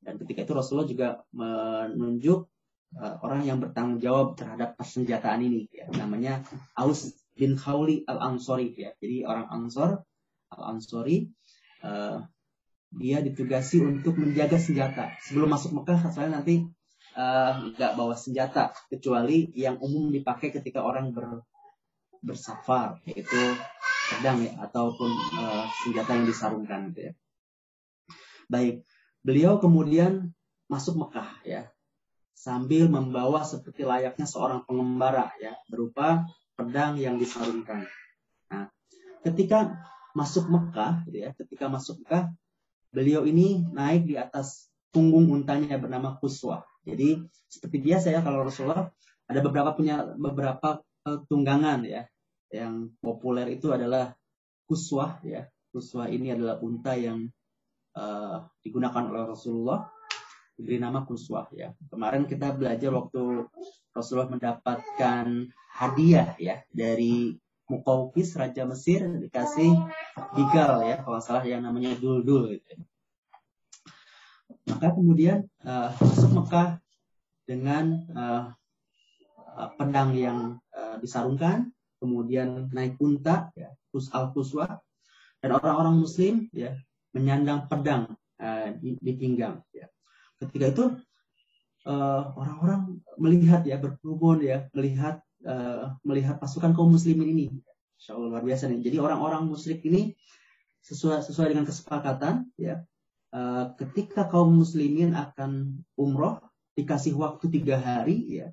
Dan 0.01 0.17
ketika 0.17 0.49
itu 0.49 0.53
Rasulullah 0.57 0.89
juga 0.89 1.09
menunjuk 1.29 2.49
uh, 2.95 3.19
orang 3.25 3.43
yang 3.43 3.59
bertanggung 3.59 3.99
jawab 3.99 4.39
terhadap 4.39 4.79
persenjataan 4.79 5.43
ini 5.43 5.67
ya, 5.75 5.91
namanya 5.91 6.47
Aus 6.79 7.11
bin 7.35 7.59
Khawli 7.59 8.07
al-Ansori 8.07 8.73
ya. 8.79 8.95
Jadi 8.97 9.27
orang 9.27 9.51
Ansor 9.51 10.07
al-Ansori 10.55 11.29
uh, 11.83 12.23
dia 12.97 13.19
ditugasi 13.21 13.83
untuk 13.83 14.17
menjaga 14.17 14.57
senjata. 14.57 15.13
Sebelum 15.27 15.53
masuk 15.53 15.83
Mekah, 15.83 16.09
saya 16.15 16.33
nanti 16.33 16.65
uh, 17.19 17.53
nggak 17.77 17.93
bawa 17.99 18.17
senjata 18.17 18.73
kecuali 18.89 19.53
yang 19.53 19.77
umum 19.83 20.09
dipakai 20.09 20.55
ketika 20.55 20.81
orang 20.81 21.13
ber, 21.13 21.45
bersafar, 22.25 23.03
yaitu 23.05 23.37
pedang 24.15 24.41
ya 24.41 24.57
ataupun 24.65 25.11
uh, 25.37 25.67
senjata 25.85 26.17
yang 26.17 26.27
disarungkan. 26.31 26.95
Gitu 26.95 27.13
ya. 27.13 27.13
Baik, 28.47 28.75
beliau 29.27 29.59
kemudian 29.59 30.33
masuk 30.71 30.97
Mekah 30.97 31.43
ya 31.45 31.69
sambil 32.47 32.87
membawa 32.87 33.43
seperti 33.43 33.83
layaknya 33.83 34.23
seorang 34.23 34.63
pengembara 34.63 35.35
ya 35.43 35.59
berupa 35.67 36.31
pedang 36.55 36.95
yang 36.95 37.19
disarungkan. 37.19 37.83
Nah, 38.47 38.71
ketika 39.27 39.75
masuk 40.15 40.47
Mekah, 40.47 41.03
gitu 41.11 41.27
ya, 41.27 41.35
ketika 41.35 41.67
masuk 41.67 42.07
Mekah, 42.07 42.31
beliau 42.95 43.27
ini 43.27 43.67
naik 43.75 44.07
di 44.07 44.15
atas 44.15 44.71
punggung 44.95 45.27
untanya 45.35 45.75
bernama 45.75 46.15
Kuswa. 46.23 46.63
Jadi 46.87 47.19
seperti 47.51 47.83
biasa 47.83 48.15
ya 48.15 48.23
kalau 48.23 48.47
Rasulullah 48.47 48.95
ada 49.27 49.41
beberapa 49.43 49.75
punya 49.75 50.07
beberapa 50.15 50.87
uh, 51.03 51.19
tunggangan 51.27 51.83
ya. 51.83 52.07
Yang 52.47 52.95
populer 53.03 53.59
itu 53.59 53.75
adalah 53.75 54.15
Kuswa 54.71 55.19
ya. 55.27 55.51
Kuswa 55.75 56.07
ini 56.07 56.31
adalah 56.31 56.63
unta 56.63 56.95
yang 56.95 57.27
uh, 57.99 58.47
digunakan 58.63 59.03
oleh 59.11 59.35
Rasulullah 59.35 59.96
diberi 60.57 60.81
nama 60.81 61.05
Kuswa 61.05 61.47
ya. 61.53 61.77
Kemarin 61.93 62.25
kita 62.25 62.57
belajar 62.57 62.91
waktu 62.97 63.45
Rasulullah 63.93 64.33
mendapatkan 64.33 65.53
hadiah 65.77 66.33
ya 66.41 66.65
dari 66.73 67.37
Mukaukis 67.69 68.39
Raja 68.39 68.65
Mesir 68.65 69.05
dikasih 69.05 69.75
Bigal 70.33 70.87
ya 70.87 71.03
kalau 71.05 71.21
salah 71.21 71.45
yang 71.45 71.67
namanya 71.67 71.93
Dul-Dul 72.01 72.57
gitu. 72.57 72.73
Maka 74.67 74.95
kemudian 74.95 75.47
uh, 75.63 75.95
masuk 75.95 76.31
Mekah 76.43 76.83
dengan 77.47 77.85
uh, 78.11 78.45
pedang 79.79 80.11
yang 80.15 80.39
uh, 80.75 80.99
disarungkan, 80.99 81.71
kemudian 82.03 82.69
naik 82.75 82.99
unta, 82.99 83.55
ya, 83.55 83.71
kus 83.95 84.11
al 84.11 84.35
kuswa, 84.35 84.83
dan 85.39 85.51
orang-orang 85.55 86.03
Muslim 86.03 86.51
ya 86.51 86.75
menyandang 87.15 87.71
pedang 87.71 88.19
uh, 88.43 88.69
di, 88.75 88.99
di 88.99 89.13
pinggang. 89.15 89.63
Ya. 89.71 89.87
Ketika 90.43 90.67
itu 90.69 90.85
orang-orang 92.35 92.99
uh, 92.99 93.19
melihat 93.23 93.63
ya 93.63 93.79
berkerumun 93.79 94.43
ya 94.43 94.67
melihat 94.75 95.23
uh, 95.47 95.95
melihat 96.03 96.43
pasukan 96.43 96.75
kaum 96.75 96.91
muslimin 96.91 97.31
ini. 97.31 97.47
Insya 97.97 98.19
Allah 98.19 98.37
luar 98.37 98.45
biasa 98.45 98.67
nih. 98.69 98.83
Jadi 98.83 98.97
orang-orang 98.99 99.47
musyrik 99.47 99.81
ini 99.87 100.13
sesuai 100.87 101.23
sesuai 101.27 101.51
dengan 101.51 101.67
kesepakatan 101.67 102.47
ya 102.55 102.83
uh, 103.35 103.75
ketika 103.75 104.31
kaum 104.31 104.55
muslimin 104.55 105.19
akan 105.19 105.83
umroh 105.99 106.39
dikasih 106.79 107.19
waktu 107.19 107.51
tiga 107.51 107.81
hari 107.81 108.23
ya 108.45 108.49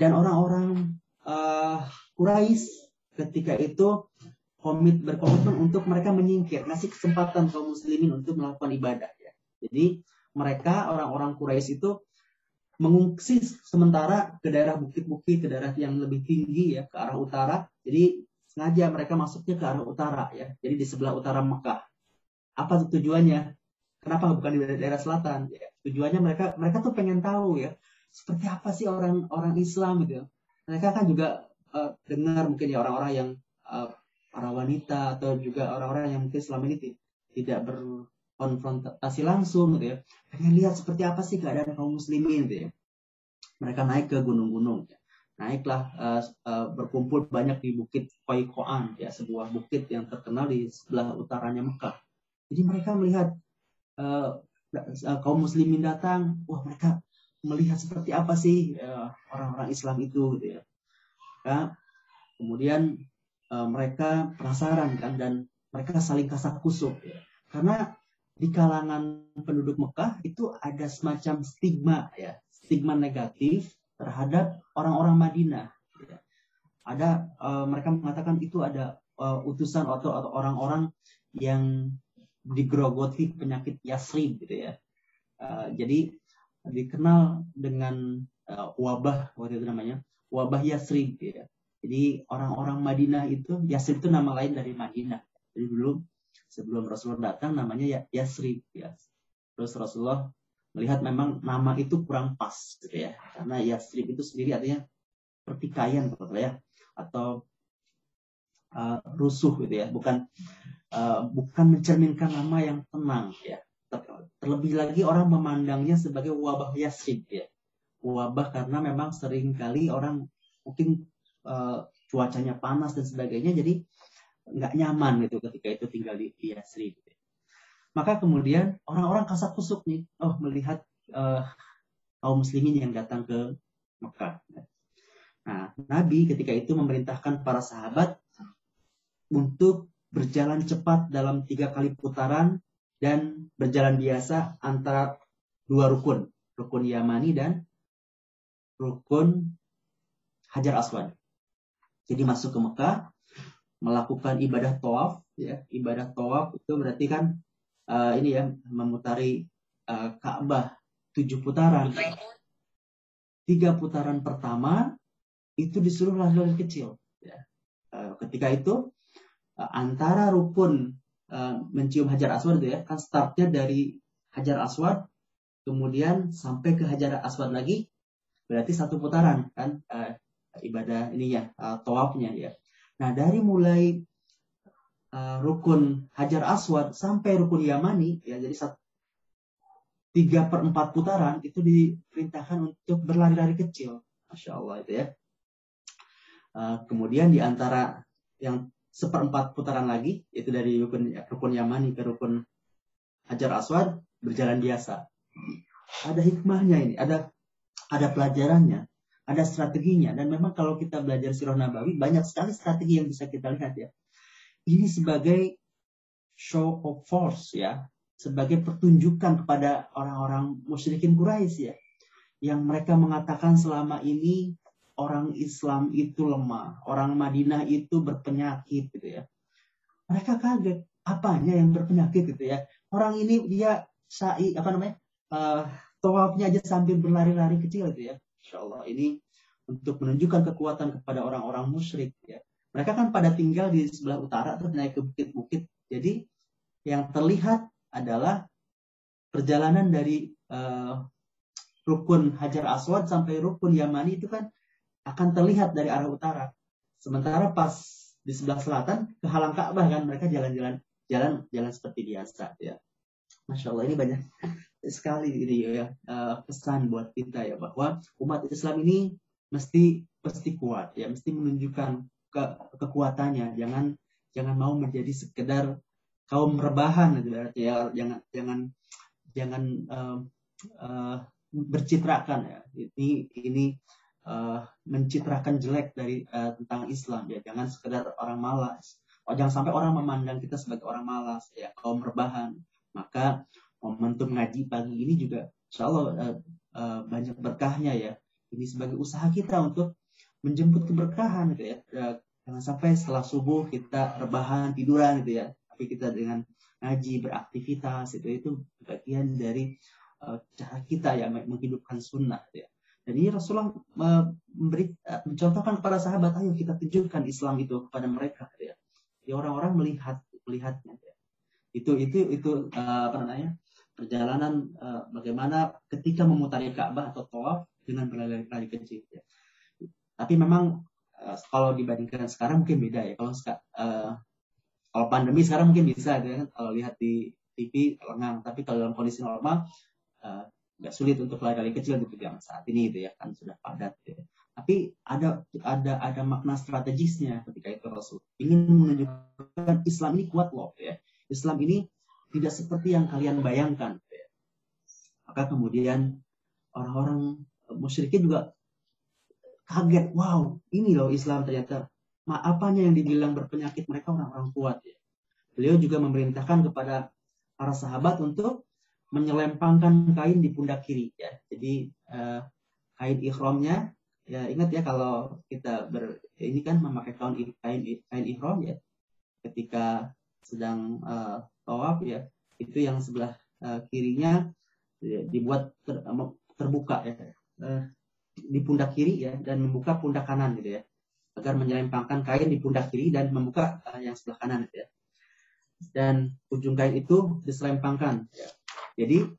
dan 0.00 0.16
orang-orang 0.16 0.98
uh, 1.22 1.86
Quraisy 2.18 2.66
ketika 3.14 3.54
itu 3.54 4.10
komit 4.58 5.06
berkomitmen 5.06 5.70
untuk 5.70 5.86
mereka 5.86 6.10
menyingkir 6.10 6.66
ngasih 6.66 6.90
kesempatan 6.90 7.46
kaum 7.54 7.70
muslimin 7.70 8.18
untuk 8.18 8.34
melakukan 8.34 8.74
ibadah 8.74 9.10
ya 9.22 9.30
jadi 9.62 10.02
mereka 10.36 10.92
orang-orang 10.92 11.36
Quraisy 11.36 11.80
itu 11.80 12.00
mengungsi 12.78 13.42
sementara 13.42 14.38
ke 14.38 14.48
daerah 14.54 14.78
bukit-bukit, 14.78 15.42
ke 15.42 15.46
daerah 15.50 15.74
yang 15.74 15.98
lebih 15.98 16.22
tinggi 16.22 16.78
ya, 16.78 16.86
ke 16.86 16.94
arah 16.94 17.18
utara. 17.18 17.56
Jadi 17.82 18.22
sengaja 18.46 18.90
mereka 18.90 19.18
masuknya 19.18 19.58
ke 19.58 19.64
arah 19.66 19.84
utara 19.84 20.24
ya. 20.34 20.54
Jadi 20.62 20.74
di 20.78 20.86
sebelah 20.86 21.12
utara 21.14 21.42
Mekah. 21.42 21.82
Apa 22.54 22.86
tujuannya? 22.86 23.54
Kenapa 23.98 24.30
bukan 24.30 24.50
di 24.54 24.58
daerah 24.78 24.98
selatan? 24.98 25.50
Ya, 25.50 25.68
tujuannya 25.82 26.22
mereka 26.22 26.54
mereka 26.54 26.78
tuh 26.78 26.94
pengen 26.94 27.18
tahu 27.18 27.58
ya, 27.58 27.74
seperti 28.14 28.46
apa 28.46 28.70
sih 28.70 28.86
orang 28.86 29.26
orang 29.34 29.58
Islam 29.58 30.06
gitu. 30.06 30.22
Mereka 30.70 30.94
kan 30.94 31.04
juga 31.10 31.50
uh, 31.74 31.98
dengar 32.06 32.46
mungkin 32.46 32.70
ya 32.70 32.78
orang-orang 32.78 33.12
yang 33.12 33.28
uh, 33.66 33.90
para 34.30 34.54
wanita 34.54 35.18
atau 35.18 35.34
juga 35.42 35.74
orang-orang 35.74 36.14
yang 36.14 36.22
mungkin 36.30 36.38
selama 36.38 36.70
ini 36.70 36.94
tidak 37.34 37.58
ber 37.66 38.06
konfrontasi 38.38 39.26
langsung 39.26 39.76
gitu 39.76 39.92
ya 39.92 39.96
pengen 40.30 40.54
lihat 40.54 40.78
seperti 40.78 41.02
apa 41.02 41.20
sih 41.26 41.42
keadaan 41.42 41.74
kaum 41.74 41.98
muslimin 41.98 42.46
gitu 42.46 42.54
ya 42.64 42.68
mereka 43.58 43.82
naik 43.82 44.06
ke 44.06 44.22
gunung-gunung 44.22 44.86
ya. 44.86 44.98
naiklah 45.38 45.90
uh, 45.98 46.22
uh, 46.46 46.66
berkumpul 46.70 47.26
banyak 47.26 47.58
di 47.58 47.74
bukit 47.74 48.10
Koikoan 48.22 48.94
ya 48.98 49.10
sebuah 49.10 49.50
bukit 49.50 49.90
yang 49.90 50.06
terkenal 50.06 50.46
di 50.46 50.70
sebelah 50.70 51.18
utaranya 51.18 51.66
Mekah 51.66 51.98
jadi 52.48 52.62
mereka 52.62 52.94
melihat 52.94 53.34
uh, 53.98 54.38
kaum 55.26 55.42
muslimin 55.42 55.82
datang 55.82 56.38
wah 56.46 56.62
mereka 56.62 57.02
melihat 57.42 57.78
seperti 57.78 58.14
apa 58.14 58.34
sih 58.34 58.78
orang-orang 59.30 59.70
uh, 59.70 59.74
Islam 59.74 59.96
itu 60.02 60.38
gitu 60.38 60.58
ya, 60.58 60.60
ya 61.46 61.58
kemudian 62.38 63.02
uh, 63.50 63.66
mereka 63.66 64.30
penasaran 64.38 64.94
kan 64.98 65.18
dan 65.18 65.32
mereka 65.74 65.98
saling 65.98 66.30
kasak 66.30 66.62
kusuk 66.62 66.98
ya. 67.02 67.18
karena 67.50 67.97
di 68.38 68.48
kalangan 68.54 69.26
penduduk 69.42 69.76
Mekah 69.82 70.22
itu 70.22 70.54
ada 70.62 70.86
semacam 70.86 71.42
stigma 71.42 71.98
ya, 72.14 72.38
stigma 72.54 72.94
negatif 72.94 73.74
terhadap 73.98 74.62
orang-orang 74.78 75.18
Madinah. 75.18 75.66
Ya. 76.06 76.18
Ada 76.86 77.08
uh, 77.42 77.66
mereka 77.66 77.90
mengatakan 77.90 78.38
itu 78.38 78.62
ada 78.62 79.02
uh, 79.18 79.42
utusan 79.42 79.90
atau 79.90 80.14
atau 80.14 80.30
orang-orang 80.30 80.94
yang 81.34 81.90
digerogoti 82.46 83.34
penyakit 83.34 83.82
Yasrib 83.82 84.38
gitu 84.46 84.70
ya. 84.70 84.72
Uh, 85.42 85.74
jadi 85.74 86.14
dikenal 86.62 87.42
dengan 87.58 88.22
uh, 88.46 88.70
wabah 88.78 89.34
waktu 89.34 89.58
itu 89.58 89.66
namanya 89.66 89.98
wabah 90.30 90.62
Yasrib 90.62 91.18
ya. 91.18 91.44
Jadi 91.82 92.22
orang-orang 92.30 92.78
Madinah 92.82 93.26
itu 93.26 93.66
Yasrib 93.66 93.98
itu 93.98 94.08
nama 94.10 94.30
lain 94.38 94.54
dari 94.54 94.72
Madinah. 94.74 95.22
Jadi 95.54 95.64
dulu 95.66 95.98
sebelum 96.46 96.86
Rasulullah 96.86 97.34
datang 97.34 97.58
namanya 97.58 97.86
ya 97.86 98.00
Yasrib 98.22 98.62
ya. 98.70 98.94
Terus 99.58 99.74
Rasulullah 99.74 100.30
melihat 100.76 101.02
memang 101.02 101.42
nama 101.42 101.74
itu 101.74 102.06
kurang 102.06 102.38
pas 102.38 102.54
gitu 102.78 102.94
ya. 102.94 103.18
Karena 103.34 103.58
Yasrib 103.58 104.14
itu 104.14 104.22
sendiri 104.22 104.54
artinya 104.54 104.86
pertikaian 105.42 106.12
gitu 106.12 106.28
ya 106.38 106.60
atau 106.94 107.46
uh, 108.74 108.98
rusuh 109.16 109.54
gitu 109.64 109.74
ya, 109.80 109.86
bukan 109.88 110.26
uh, 110.92 111.26
bukan 111.30 111.78
mencerminkan 111.78 112.30
nama 112.30 112.58
yang 112.62 112.78
tenang 112.90 113.34
ya. 113.42 113.58
Terlebih 114.38 114.76
lagi 114.76 115.02
orang 115.02 115.32
memandangnya 115.32 115.96
sebagai 115.96 116.36
wabah 116.36 116.76
Yasrib 116.76 117.24
ya. 117.26 117.46
Wabah 118.04 118.54
karena 118.54 118.78
memang 118.78 119.10
sering 119.10 119.56
kali 119.56 119.90
orang 119.90 120.28
mungkin 120.62 121.08
uh, 121.48 121.88
cuacanya 122.08 122.56
panas 122.56 122.96
dan 122.96 123.04
sebagainya 123.04 123.56
jadi 123.56 123.84
nggak 124.52 124.72
nyaman 124.76 125.26
gitu 125.26 125.40
ketika 125.42 125.68
itu 125.80 125.86
tinggal 125.90 126.14
di, 126.16 126.32
Yasrib. 126.40 126.96
Gitu. 126.96 127.12
Maka 127.96 128.22
kemudian 128.22 128.78
orang-orang 128.86 129.26
kasak 129.26 129.56
kusuk 129.58 129.82
nih, 129.88 130.06
oh 130.22 130.36
melihat 130.38 130.84
uh, 131.12 131.42
kaum 132.22 132.42
muslimin 132.42 132.78
yang 132.78 132.92
datang 132.94 133.24
ke 133.26 133.56
Mekah. 133.98 134.38
Nah, 135.48 135.72
Nabi 135.88 136.28
ketika 136.28 136.52
itu 136.52 136.76
memerintahkan 136.76 137.42
para 137.42 137.64
sahabat 137.64 138.20
untuk 139.32 139.88
berjalan 140.12 140.64
cepat 140.64 141.08
dalam 141.08 141.44
tiga 141.44 141.72
kali 141.72 141.92
putaran 141.96 142.60
dan 143.00 143.48
berjalan 143.56 143.96
biasa 143.96 144.60
antara 144.60 145.16
dua 145.68 145.88
rukun, 145.92 146.28
rukun 146.56 146.84
Yamani 146.84 147.36
dan 147.36 147.64
rukun 148.80 149.58
Hajar 150.48 150.80
Aswad. 150.80 151.12
Jadi 152.08 152.24
masuk 152.24 152.56
ke 152.56 152.58
Mekah, 152.60 152.94
melakukan 153.78 154.42
ibadah 154.42 154.78
tawaf 154.82 155.22
ya 155.38 155.62
ibadah 155.70 156.10
tawaf 156.10 156.54
itu 156.58 156.72
berarti 156.74 157.06
kan 157.06 157.38
uh, 157.86 158.12
ini 158.18 158.34
ya 158.34 158.50
memutari 158.66 159.46
uh, 159.86 160.18
Ka'bah 160.18 160.74
tujuh 161.14 161.38
putaran 161.38 161.94
tiga 163.46 163.78
putaran 163.78 164.20
pertama 164.20 164.98
itu 165.58 165.82
disuruh 165.82 166.14
lari-lari 166.14 166.54
kecil 166.58 166.98
ya. 167.22 167.38
uh, 167.94 168.18
ketika 168.26 168.50
itu 168.50 168.90
uh, 169.58 169.70
antara 169.70 170.30
rukun 170.34 170.98
uh, 171.30 171.54
mencium 171.70 172.10
hajar 172.10 172.34
aswad 172.34 172.58
itu 172.58 172.74
ya 172.74 172.82
kan 172.82 172.98
startnya 172.98 173.46
dari 173.46 173.94
hajar 174.34 174.58
aswad 174.62 175.06
kemudian 175.62 176.34
sampai 176.34 176.74
ke 176.74 176.84
hajar 176.86 177.22
aswad 177.22 177.54
lagi 177.54 177.86
berarti 178.50 178.72
satu 178.74 178.98
putaran 178.98 179.50
kan 179.54 179.80
uh, 179.92 180.18
ibadah 180.62 181.14
ini 181.14 181.38
ya 181.38 181.54
uh, 181.58 181.78
tawafnya 181.86 182.34
ya. 182.34 182.50
Nah 182.98 183.10
dari 183.14 183.38
mulai 183.38 183.94
uh, 185.14 185.38
rukun 185.40 186.10
Hajar 186.18 186.42
Aswad 186.44 186.92
sampai 186.92 187.38
rukun 187.38 187.62
Yamani 187.62 188.20
ya 188.26 188.36
jadi 188.42 188.54
satu 188.54 188.78
tiga 190.12 190.48
per 190.50 190.64
empat 190.66 190.96
putaran 190.96 191.38
itu 191.44 191.62
diperintahkan 191.62 192.74
untuk 192.74 192.98
berlari-lari 193.06 193.54
kecil, 193.54 194.02
masya 194.26 194.58
Allah 194.58 194.82
itu 194.82 194.92
ya. 194.98 195.06
Uh, 196.56 196.82
kemudian 196.90 197.30
di 197.30 197.38
antara 197.38 198.02
yang 198.42 198.66
seperempat 198.90 199.54
putaran 199.54 199.86
lagi 199.86 200.26
itu 200.34 200.50
dari 200.50 200.80
rukun 200.82 201.14
rukun 201.28 201.52
Yamani 201.54 201.94
ke 201.94 202.02
rukun 202.02 202.42
Hajar 203.30 203.52
Aswad 203.60 204.00
berjalan 204.18 204.58
biasa. 204.58 205.06
Ada 206.08 206.18
hikmahnya 206.24 206.76
ini, 206.82 206.94
ada 206.98 207.30
ada 207.92 208.10
pelajarannya, 208.10 208.90
ada 209.28 209.44
strateginya 209.44 210.16
dan 210.16 210.32
memang 210.32 210.56
kalau 210.56 210.80
kita 210.80 211.04
belajar 211.04 211.36
sirah 211.36 211.52
nabawi 211.52 212.00
banyak 212.00 212.24
sekali 212.24 212.56
strategi 212.56 212.96
yang 212.96 213.12
bisa 213.12 213.28
kita 213.28 213.52
lihat 213.52 213.76
ya. 213.76 213.88
Ini 214.64 214.88
sebagai 214.88 215.60
show 216.32 216.80
of 216.80 217.04
force 217.04 217.52
ya, 217.52 217.84
sebagai 218.16 218.64
pertunjukan 218.64 219.44
kepada 219.44 219.92
orang-orang 219.92 220.56
musyrikin 220.64 221.12
Quraisy 221.12 221.60
ya 221.68 221.74
yang 222.40 222.64
mereka 222.64 222.94
mengatakan 222.96 223.58
selama 223.58 224.00
ini 224.00 224.56
orang 224.98 225.36
Islam 225.36 225.92
itu 225.94 226.26
lemah, 226.26 226.82
orang 226.88 227.14
Madinah 227.14 227.68
itu 227.68 228.02
berpenyakit 228.02 228.90
gitu 228.90 229.06
ya. 229.20 229.22
Mereka 230.08 230.40
kaget, 230.40 230.82
apanya 231.06 231.52
yang 231.54 231.70
berpenyakit 231.70 232.34
gitu 232.34 232.44
ya. 232.48 232.64
Orang 232.90 233.20
ini 233.20 233.44
dia 233.46 233.84
sa'i 234.08 234.56
apa 234.56 234.68
namanya? 234.72 234.94
Uh, 235.28 235.68
tawafnya 236.00 236.48
aja 236.48 236.62
sambil 236.64 236.96
berlari-lari 236.96 237.60
kecil 237.60 237.92
gitu 237.92 238.14
ya. 238.14 238.16
Insya 238.48 238.64
Allah 238.64 238.88
ini 238.88 239.20
untuk 239.68 240.00
menunjukkan 240.00 240.48
kekuatan 240.48 240.88
kepada 240.96 241.20
orang-orang 241.20 241.68
musyrik 241.68 242.16
ya. 242.24 242.40
Mereka 242.72 242.96
kan 242.96 243.12
pada 243.12 243.36
tinggal 243.36 243.68
di 243.68 243.84
sebelah 243.84 244.16
utara 244.16 244.56
terus 244.56 244.72
naik 244.72 244.96
ke 244.96 245.04
bukit-bukit. 245.04 245.68
Jadi 245.92 246.24
yang 246.88 247.12
terlihat 247.12 247.68
adalah 247.92 248.48
perjalanan 249.28 249.92
dari 249.92 250.32
uh, 250.48 251.04
rukun 251.84 252.40
Hajar 252.40 252.64
Aswad 252.72 253.12
sampai 253.12 253.36
rukun 253.36 253.76
Yamani 253.76 254.16
itu 254.16 254.32
kan 254.32 254.48
akan 255.04 255.28
terlihat 255.36 255.76
dari 255.76 255.92
arah 255.92 256.08
utara. 256.08 256.48
Sementara 256.96 257.52
pas 257.52 257.76
di 258.24 258.32
sebelah 258.32 258.64
selatan 258.64 259.12
ke 259.20 259.28
halang 259.28 259.52
Ka'bah 259.52 259.84
kan 259.92 260.08
mereka 260.08 260.24
jalan-jalan 260.24 260.80
jalan 261.08 261.44
jalan 261.52 261.72
seperti 261.72 262.08
biasa 262.08 262.56
ya. 262.60 262.80
Masya 263.48 263.76
Allah 263.76 263.84
ini 263.84 263.96
banyak 263.96 264.20
sekali 264.86 265.34
ini 265.34 265.56
ya 265.74 265.86
uh, 266.06 266.42
pesan 266.46 266.86
buat 266.86 267.10
kita 267.10 267.42
ya 267.42 267.56
bahwa 267.58 267.98
umat 268.22 268.46
Islam 268.50 268.86
ini 268.86 269.18
mesti 269.50 270.06
mesti 270.22 270.50
kuat 270.54 270.94
ya 270.94 271.10
mesti 271.10 271.34
menunjukkan 271.34 271.90
ke, 272.30 272.42
kekuatannya. 272.78 273.58
Jangan 273.58 273.96
jangan 274.36 274.54
mau 274.54 274.76
menjadi 274.78 275.10
sekedar 275.10 275.80
kaum 276.28 276.60
rebahan 276.60 277.24
gitu 277.24 277.48
ya 277.56 277.88
jangan 277.96 278.20
jangan 278.30 278.58
jangan 279.32 279.62
uh, 279.88 280.18
uh, 280.78 281.16
bercitrakan 281.50 282.40
ya. 282.46 282.60
Ini 282.76 283.32
ini 283.34 283.66
uh, 284.28 284.62
mencitrakan 284.86 285.58
jelek 285.58 285.96
dari 285.96 286.22
uh, 286.28 286.54
tentang 286.54 286.86
Islam 286.92 287.26
ya. 287.32 287.40
Jangan 287.42 287.66
sekedar 287.66 288.04
orang 288.20 288.38
malas. 288.38 289.00
Oh, 289.28 289.36
jangan 289.36 289.52
sampai 289.52 289.72
orang 289.76 289.92
memandang 289.92 290.40
kita 290.40 290.56
sebagai 290.56 290.88
orang 290.88 291.04
malas 291.04 291.52
ya 291.52 291.72
kaum 291.76 292.00
rebahan. 292.00 292.56
Maka 292.96 293.44
momentum 293.78 294.34
ngaji 294.34 294.66
pagi 294.66 294.94
ini 294.94 295.14
juga 295.14 295.48
insya 295.70 295.86
uh, 295.86 296.10
uh, 296.74 297.00
banyak 297.06 297.36
berkahnya 297.38 297.94
ya 297.94 298.12
ini 298.54 298.64
sebagai 298.64 298.96
usaha 298.96 299.28
kita 299.28 299.60
untuk 299.60 299.94
menjemput 300.42 300.86
keberkahan 300.86 301.54
gitu 301.54 301.74
ya 301.74 301.76
jangan 302.46 302.62
sampai 302.62 302.96
setelah 302.96 303.26
subuh 303.26 303.68
kita 303.68 304.22
rebahan 304.22 304.72
tiduran 304.72 305.22
gitu 305.22 305.44
ya 305.44 305.46
tapi 305.50 305.84
kita 305.90 306.10
dengan 306.10 306.42
ngaji 306.78 307.26
beraktivitas 307.26 308.18
itu 308.18 308.28
itu 308.30 308.50
bagian 308.86 309.34
dari 309.34 309.74
uh, 310.22 310.38
cara 310.54 310.82
kita 310.86 311.14
ya 311.18 311.26
menghidupkan 311.30 311.98
sunnah 312.02 312.42
ya. 312.54 312.66
Jadi 313.08 313.32
Rasulullah 313.32 313.72
memberi 313.96 314.92
mencontohkan 315.24 315.80
kepada 315.80 315.96
sahabat, 315.96 316.44
ayo 316.44 316.52
kita 316.52 316.76
tunjukkan 316.76 317.24
Islam 317.24 317.56
itu 317.56 317.88
kepada 317.88 318.04
mereka 318.04 318.52
ya. 318.60 318.76
Di 319.24 319.32
orang-orang 319.32 319.80
melihat 319.80 320.20
melihatnya 320.44 320.92
ya. 321.00 321.14
Itu 321.72 321.96
itu 321.96 322.28
itu 322.28 322.68
apa 322.76 323.16
namanya? 323.16 323.56
Perjalanan 323.98 324.70
uh, 324.78 325.10
bagaimana 325.10 325.74
ketika 325.90 326.22
memutari 326.22 326.70
Ka'bah 326.70 327.10
atau 327.10 327.26
tawaf 327.26 327.66
dengan 327.82 328.06
berlari-lari 328.06 328.70
kecil 328.70 329.02
ya. 329.10 329.22
Tapi 330.14 330.38
memang 330.38 330.86
uh, 331.18 331.36
kalau 331.50 331.74
dibandingkan 331.74 332.30
sekarang 332.30 332.62
mungkin 332.62 332.78
beda 332.78 333.02
ya. 333.02 333.14
Kalau 333.18 333.34
uh, 333.34 334.12
kalau 334.94 335.06
pandemi 335.10 335.42
sekarang 335.42 335.74
mungkin 335.74 335.90
bisa 335.90 336.22
ya 336.22 336.46
kalau 336.54 336.70
lihat 336.70 336.94
di 337.02 337.34
TV 337.58 337.98
lengang 337.98 338.46
tapi 338.46 338.62
kalau 338.62 338.86
dalam 338.86 338.94
kondisi 338.94 339.18
normal 339.26 339.66
nggak 340.78 340.94
sulit 340.94 341.18
untuk 341.18 341.42
lari-lari 341.42 341.74
kecil 341.74 341.98
gitu 341.98 342.14
yang 342.22 342.38
saat 342.38 342.62
ini 342.70 342.90
gitu 342.90 343.10
ya 343.10 343.10
kan 343.18 343.34
sudah 343.34 343.58
padat 343.58 343.98
gitu. 344.06 344.22
tapi 344.54 344.94
ada 345.02 345.42
ada 345.66 345.98
ada 345.98 346.22
makna 346.22 346.54
strategisnya 346.54 347.42
ketika 347.50 347.68
itu 347.74 347.86
Rasul 347.90 348.18
ingin 348.38 348.70
menunjukkan 348.70 349.82
Islam 349.82 350.14
ini 350.18 350.24
kuat 350.30 350.54
loh 350.54 350.78
ya 350.78 350.94
Islam 351.26 351.58
ini 351.66 351.82
tidak 352.32 352.52
seperti 352.52 352.92
yang 352.92 353.08
kalian 353.08 353.40
bayangkan 353.40 353.96
maka 355.28 355.54
kemudian 355.54 356.18
orang-orang 356.72 357.44
musyrikin 357.76 358.24
juga 358.24 358.52
kaget 359.68 360.16
wow 360.16 360.56
ini 360.72 360.96
loh 360.96 361.12
Islam 361.12 361.44
ternyata 361.44 361.86
apanya 362.36 362.84
yang 362.84 362.92
dibilang 362.92 363.32
berpenyakit 363.32 363.88
mereka 363.88 364.12
orang-orang 364.12 364.52
kuat 364.52 364.78
ya. 364.84 364.96
Beliau 365.56 365.80
juga 365.80 365.96
memerintahkan 365.96 366.68
kepada 366.68 367.08
para 367.56 367.72
sahabat 367.72 368.20
untuk 368.20 368.68
menyelempangkan 369.08 370.12
kain 370.12 370.44
di 370.44 370.52
pundak 370.52 370.84
kiri 370.84 371.08
ya. 371.16 371.32
Jadi 371.48 371.88
uh, 372.12 372.44
kain 373.00 373.18
ikhramnya 373.24 373.96
ya 374.28 374.44
ingat 374.44 374.68
ya 374.68 374.84
kalau 374.84 375.40
kita 375.48 375.88
ber 375.88 376.20
ini 376.36 376.60
kan 376.60 376.84
memakai 376.84 377.16
kain 377.16 377.56
kain 378.12 378.24
ihram 378.28 378.60
ya 378.60 378.76
ketika 379.40 380.12
sedang 380.44 381.00
uh, 381.00 381.40
tawaf 381.68 382.00
ya 382.00 382.24
itu 382.56 382.80
yang 382.80 383.04
sebelah 383.04 383.36
uh, 383.60 383.84
kirinya 383.92 384.48
ya, 385.04 385.20
dibuat 385.28 385.76
ter, 385.84 386.00
terbuka 386.56 387.04
ya 387.04 387.14
uh, 387.60 387.84
di 388.38 388.60
pundak 388.64 388.96
kiri 388.96 389.20
ya 389.28 389.36
dan 389.36 389.60
membuka 389.60 390.00
pundak 390.00 390.24
kanan 390.24 390.56
gitu 390.56 390.80
ya 390.80 390.82
agar 391.38 391.54
menyelempangkan 391.54 392.26
kain 392.26 392.50
di 392.50 392.58
pundak 392.58 392.90
kiri 392.90 393.14
dan 393.14 393.30
membuka 393.30 393.78
uh, 393.86 394.02
yang 394.02 394.18
sebelah 394.18 394.38
kanan 394.42 394.66
ya. 394.74 394.86
Dan 395.78 396.34
ujung 396.50 396.74
kain 396.74 396.98
itu 396.98 397.38
diselempangkan. 397.46 398.26
Ya. 398.34 398.48
Jadi 398.98 399.30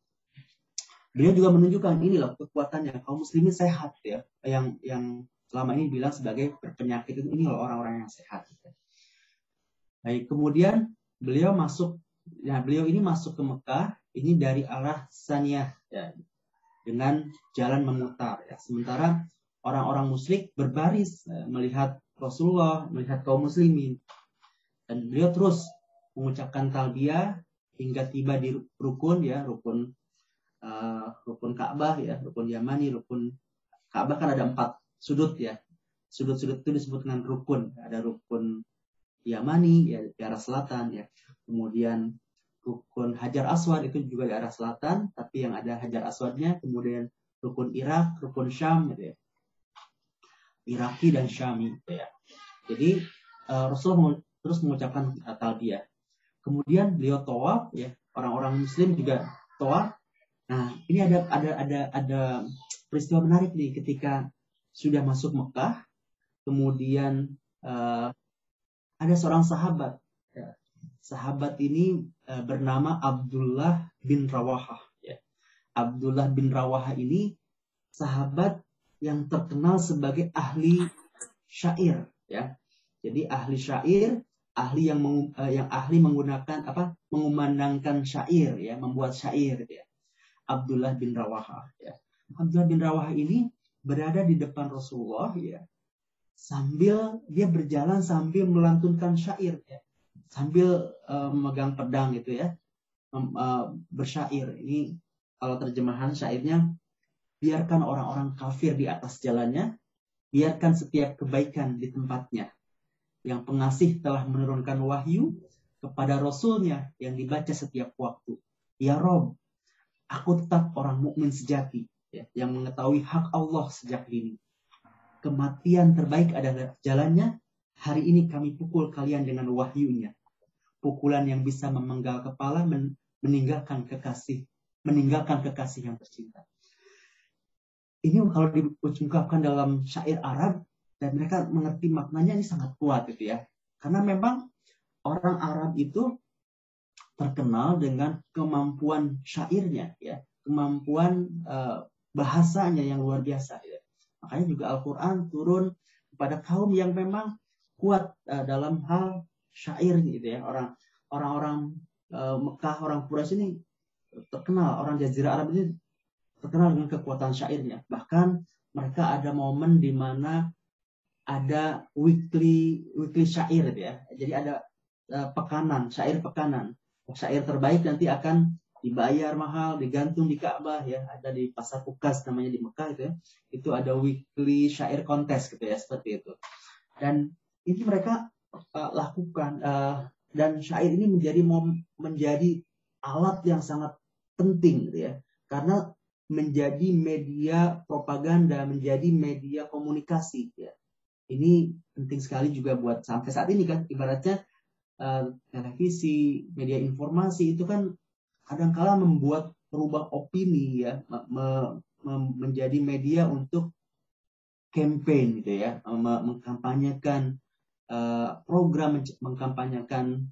beliau 1.12 1.36
juga 1.36 1.50
menunjukkan 1.52 2.00
ini 2.00 2.16
loh 2.16 2.40
kekuatannya 2.40 3.04
kaum 3.04 3.28
muslimin 3.28 3.52
sehat 3.52 3.98
ya 4.08 4.24
yang 4.48 4.80
yang 4.80 5.28
selama 5.52 5.76
ini 5.76 5.92
bilang 5.92 6.16
sebagai 6.16 6.56
berpenyakit 6.64 7.20
itu 7.20 7.28
ini 7.36 7.44
loh 7.44 7.60
orang-orang 7.60 8.08
yang 8.08 8.12
sehat. 8.12 8.48
Ya. 8.48 8.72
Baik 10.00 10.32
kemudian 10.32 10.96
beliau 11.20 11.52
masuk 11.52 12.00
ya 12.44 12.62
beliau 12.62 12.86
ini 12.86 13.02
masuk 13.02 13.36
ke 13.38 13.44
Mekah 13.44 13.86
ini 14.18 14.36
dari 14.38 14.64
arah 14.66 15.06
Saniyah 15.10 15.70
ya, 15.90 16.14
dengan 16.84 17.30
jalan 17.54 17.86
memutar 17.86 18.42
ya. 18.50 18.58
Sementara 18.58 19.26
orang-orang 19.66 20.10
musyrik 20.10 20.54
berbaris 20.56 21.28
eh, 21.28 21.46
melihat 21.46 22.00
Rasulullah, 22.20 22.88
melihat 22.92 23.24
kaum 23.24 23.48
muslimin. 23.48 23.96
Dan 24.90 25.08
beliau 25.08 25.30
terus 25.32 25.70
mengucapkan 26.18 26.74
talbiyah 26.74 27.40
hingga 27.80 28.10
tiba 28.12 28.36
di 28.36 28.58
rukun 28.76 29.24
ya, 29.24 29.46
rukun 29.48 29.88
uh, 30.66 31.08
rukun 31.24 31.56
Ka'bah 31.56 31.96
ya, 32.02 32.20
rukun 32.20 32.50
Yamani, 32.52 32.92
rukun 32.92 33.32
Ka'bah 33.88 34.20
kan 34.20 34.36
ada 34.36 34.50
empat 34.50 34.76
sudut 35.00 35.40
ya. 35.40 35.56
Sudut-sudut 36.10 36.66
itu 36.66 36.74
disebut 36.74 37.06
dengan 37.06 37.22
rukun. 37.22 37.72
Ada 37.86 38.02
rukun 38.02 38.66
Yamani 39.26 39.92
ya 39.92 40.00
di 40.06 40.22
arah 40.22 40.40
selatan 40.40 40.96
ya. 40.96 41.06
Kemudian 41.44 42.14
rukun 42.64 43.18
Hajar 43.18 43.50
Aswad 43.50 43.88
itu 43.88 44.04
juga 44.06 44.30
di 44.30 44.34
arah 44.36 44.52
selatan, 44.54 45.10
tapi 45.16 45.48
yang 45.48 45.58
ada 45.58 45.80
Hajar 45.80 46.06
Aswadnya, 46.06 46.62
kemudian 46.62 47.10
rukun 47.42 47.74
Irak, 47.74 48.20
rukun 48.22 48.52
Syam 48.54 48.92
gitu 48.94 49.12
ya. 49.12 49.16
Iraki 50.70 51.10
dan 51.10 51.26
Syami. 51.26 51.74
Ya. 51.90 52.06
Jadi 52.70 53.02
uh, 53.50 53.74
Rasul 53.74 54.22
terus 54.46 54.62
mengucapkan 54.62 55.18
talbiyah. 55.42 55.82
Kemudian 56.46 56.96
beliau 56.96 57.26
tawaf, 57.26 57.74
ya 57.74 57.90
orang-orang 58.14 58.62
Muslim 58.62 58.94
juga 58.94 59.26
tawaf. 59.58 59.98
Nah 60.50 60.78
ini 60.86 61.02
ada 61.02 61.26
ada 61.34 61.52
ada 61.58 61.80
ada 61.94 62.22
peristiwa 62.90 63.26
menarik 63.26 63.58
nih 63.58 63.74
ketika 63.74 64.30
sudah 64.72 65.02
masuk 65.02 65.34
Mekah, 65.34 65.84
kemudian 66.46 67.34
uh, 67.66 68.14
ada 69.00 69.16
seorang 69.16 69.48
sahabat. 69.48 69.98
Ya. 70.36 70.54
Sahabat 71.00 71.58
ini 71.64 72.04
uh, 72.28 72.44
bernama 72.44 73.00
Abdullah 73.00 73.88
bin 74.04 74.28
Rawahah. 74.28 74.80
Ya. 75.00 75.18
Abdullah 75.74 76.28
bin 76.30 76.52
Rawahah 76.52 76.94
ini 77.00 77.40
sahabat 77.96 78.60
yang 79.00 79.32
terkenal 79.32 79.80
sebagai 79.80 80.30
ahli 80.36 80.84
syair 81.48 82.12
ya. 82.28 82.54
Jadi 83.00 83.32
ahli 83.32 83.56
syair, 83.56 84.20
ahli 84.54 84.92
yang 84.92 85.00
meng, 85.00 85.32
uh, 85.40 85.48
yang 85.48 85.72
ahli 85.72 86.04
menggunakan 86.04 86.68
apa? 86.68 86.94
mengumandangkan 87.10 88.06
syair 88.06 88.60
ya, 88.60 88.78
membuat 88.78 89.18
syair 89.18 89.66
ya. 89.66 89.84
Abdullah 90.46 90.94
bin 91.00 91.16
Rawahah 91.16 91.72
ya. 91.80 91.96
Abdullah 92.36 92.68
bin 92.68 92.84
Rawahah 92.84 93.16
ini 93.16 93.50
berada 93.82 94.22
di 94.28 94.36
depan 94.36 94.70
Rasulullah 94.70 95.34
ya. 95.40 95.64
Sambil 96.40 97.20
dia 97.28 97.52
berjalan 97.52 98.00
sambil 98.00 98.48
melantunkan 98.48 99.20
syair 99.20 99.60
ya. 99.68 99.84
Sambil 100.32 100.96
uh, 101.12 101.30
memegang 101.36 101.76
pedang 101.76 102.16
gitu 102.16 102.40
ya. 102.40 102.56
Um, 103.12 103.36
uh, 103.36 103.76
bersyair. 103.92 104.56
Ini 104.56 104.96
kalau 105.36 105.60
terjemahan 105.60 106.16
syairnya 106.16 106.72
biarkan 107.44 107.84
orang-orang 107.84 108.40
kafir 108.40 108.76
di 108.80 108.88
atas 108.88 109.20
jalannya, 109.20 109.76
biarkan 110.32 110.80
setiap 110.80 111.20
kebaikan 111.20 111.76
di 111.76 111.92
tempatnya. 111.92 112.56
Yang 113.28 113.42
pengasih 113.44 113.90
telah 114.00 114.24
menurunkan 114.24 114.80
wahyu 114.80 115.36
kepada 115.84 116.24
Rasulnya 116.24 116.92
yang 117.04 117.20
dibaca 117.20 117.52
setiap 117.52 117.92
waktu. 118.00 118.40
Ya 118.80 118.96
Rob, 118.96 119.36
aku 120.08 120.40
tetap 120.40 120.72
orang 120.80 121.04
mukmin 121.04 121.36
sejati 121.36 121.84
ya, 122.16 122.24
yang 122.32 122.56
mengetahui 122.56 123.04
hak 123.04 123.36
Allah 123.36 123.68
sejak 123.72 124.08
dini. 124.08 124.40
Kematian 125.20 125.96
terbaik 125.96 126.32
adalah 126.36 126.76
jalannya. 126.84 127.40
Hari 127.80 128.04
ini 128.04 128.28
kami 128.28 128.56
pukul 128.60 128.92
kalian 128.92 129.24
dengan 129.24 129.48
wahyunya. 129.56 130.12
Pukulan 130.84 131.28
yang 131.28 131.44
bisa 131.44 131.72
memenggal 131.72 132.24
kepala 132.24 132.68
meninggalkan 133.24 133.88
kekasih, 133.88 134.48
meninggalkan 134.84 135.44
kekasih 135.44 135.92
yang 135.92 135.96
tercinta 136.00 136.44
ini 138.04 138.18
kalau 138.32 138.48
diucapkan 138.52 139.44
dalam 139.44 139.84
syair 139.84 140.24
Arab 140.24 140.64
dan 141.00 141.16
mereka 141.16 141.48
mengerti 141.48 141.92
maknanya 141.92 142.40
ini 142.40 142.46
sangat 142.46 142.76
kuat 142.80 143.08
gitu 143.12 143.32
ya. 143.36 143.44
Karena 143.80 144.04
memang 144.04 144.48
orang 145.04 145.38
Arab 145.40 145.72
itu 145.76 146.16
terkenal 147.20 147.80
dengan 147.80 148.24
kemampuan 148.32 149.20
syairnya 149.28 149.96
ya, 150.00 150.24
kemampuan 150.48 151.28
uh, 151.44 151.84
bahasanya 152.16 152.84
yang 152.84 153.04
luar 153.04 153.20
biasa 153.20 153.60
ya. 153.64 153.79
Makanya 154.24 154.46
juga 154.46 154.66
Al-Qur'an 154.76 155.32
turun 155.32 155.72
kepada 156.12 156.44
kaum 156.44 156.76
yang 156.76 156.92
memang 156.92 157.40
kuat 157.80 158.12
uh, 158.28 158.44
dalam 158.44 158.84
hal 158.86 159.24
syair 159.56 160.00
gitu 160.04 160.36
ya. 160.38 160.44
Orang 160.44 160.76
orang-orang 161.10 161.58
uh, 162.12 162.38
Mekah, 162.38 162.78
orang 162.84 163.08
Quraisy 163.08 163.34
ini 163.40 163.48
terkenal, 164.30 164.84
orang 164.84 165.00
Jazirah 165.00 165.40
Arab 165.40 165.56
ini 165.56 165.72
terkenal 166.44 166.76
dengan 166.76 166.90
kekuatan 166.92 167.32
syairnya. 167.32 167.84
Bahkan 167.88 168.28
mereka 168.76 169.18
ada 169.18 169.32
momen 169.32 169.80
di 169.80 169.96
mana 169.96 170.52
ada 171.30 171.86
weekly 171.96 172.90
weekly 172.98 173.26
syair 173.26 173.72
ya. 173.74 174.02
Jadi 174.18 174.32
ada 174.36 174.60
uh, 175.14 175.30
pekanan, 175.32 175.94
syair 175.94 176.20
pekanan. 176.20 176.76
Syair 177.10 177.42
terbaik 177.42 177.82
nanti 177.82 178.06
akan 178.06 178.59
dibayar 178.80 179.36
mahal, 179.36 179.80
digantung 179.80 180.28
di 180.32 180.40
Ka'bah 180.40 180.84
ya, 180.88 181.04
ada 181.12 181.30
di 181.32 181.52
pasar 181.52 181.84
Ukas 181.84 182.24
namanya 182.28 182.56
di 182.56 182.60
Mekah 182.64 182.88
itu 182.96 183.02
ya. 183.08 183.14
Itu 183.52 183.70
ada 183.76 183.94
weekly 183.96 184.72
syair 184.72 185.04
kontes 185.04 185.52
gitu 185.52 185.64
ya, 185.64 185.76
seperti 185.76 186.24
itu. 186.24 186.32
Dan 187.00 187.32
ini 187.68 187.82
mereka 187.84 188.28
uh, 188.54 188.92
lakukan 188.96 189.62
uh, 189.62 190.08
dan 190.32 190.62
syair 190.62 190.94
ini 190.94 191.10
menjadi 191.10 191.42
menjadi 192.00 192.62
alat 193.04 193.44
yang 193.48 193.62
sangat 193.64 193.96
penting 194.40 194.92
gitu 194.92 195.12
ya. 195.12 195.14
Karena 195.50 195.90
menjadi 196.30 196.94
media 196.94 197.82
propaganda, 197.90 198.62
menjadi 198.64 199.10
media 199.10 199.66
komunikasi. 199.66 200.54
Ya. 200.54 200.72
Ini 201.26 201.74
penting 201.98 202.22
sekali 202.22 202.54
juga 202.54 202.78
buat 202.78 203.02
sampai 203.02 203.34
saat 203.34 203.50
ini 203.50 203.66
kan, 203.66 203.90
ibaratnya 203.90 204.46
uh, 205.02 205.34
televisi, 205.50 206.46
media 206.54 206.78
informasi 206.78 207.58
itu 207.58 207.66
kan 207.66 207.90
kadangkala 208.50 208.98
membuat 208.98 209.54
merubah 209.70 210.10
opini 210.10 210.82
ya, 210.82 211.06
me, 211.06 211.18
me, 211.30 211.46
menjadi 212.34 212.82
media 212.82 213.30
untuk 213.30 213.70
campaign 214.74 215.46
gitu 215.46 215.62
ya, 215.62 215.78
mengkampanyekan 215.86 217.38
uh, 217.94 218.42
program, 218.50 219.06
mengkampanyekan 219.22 220.26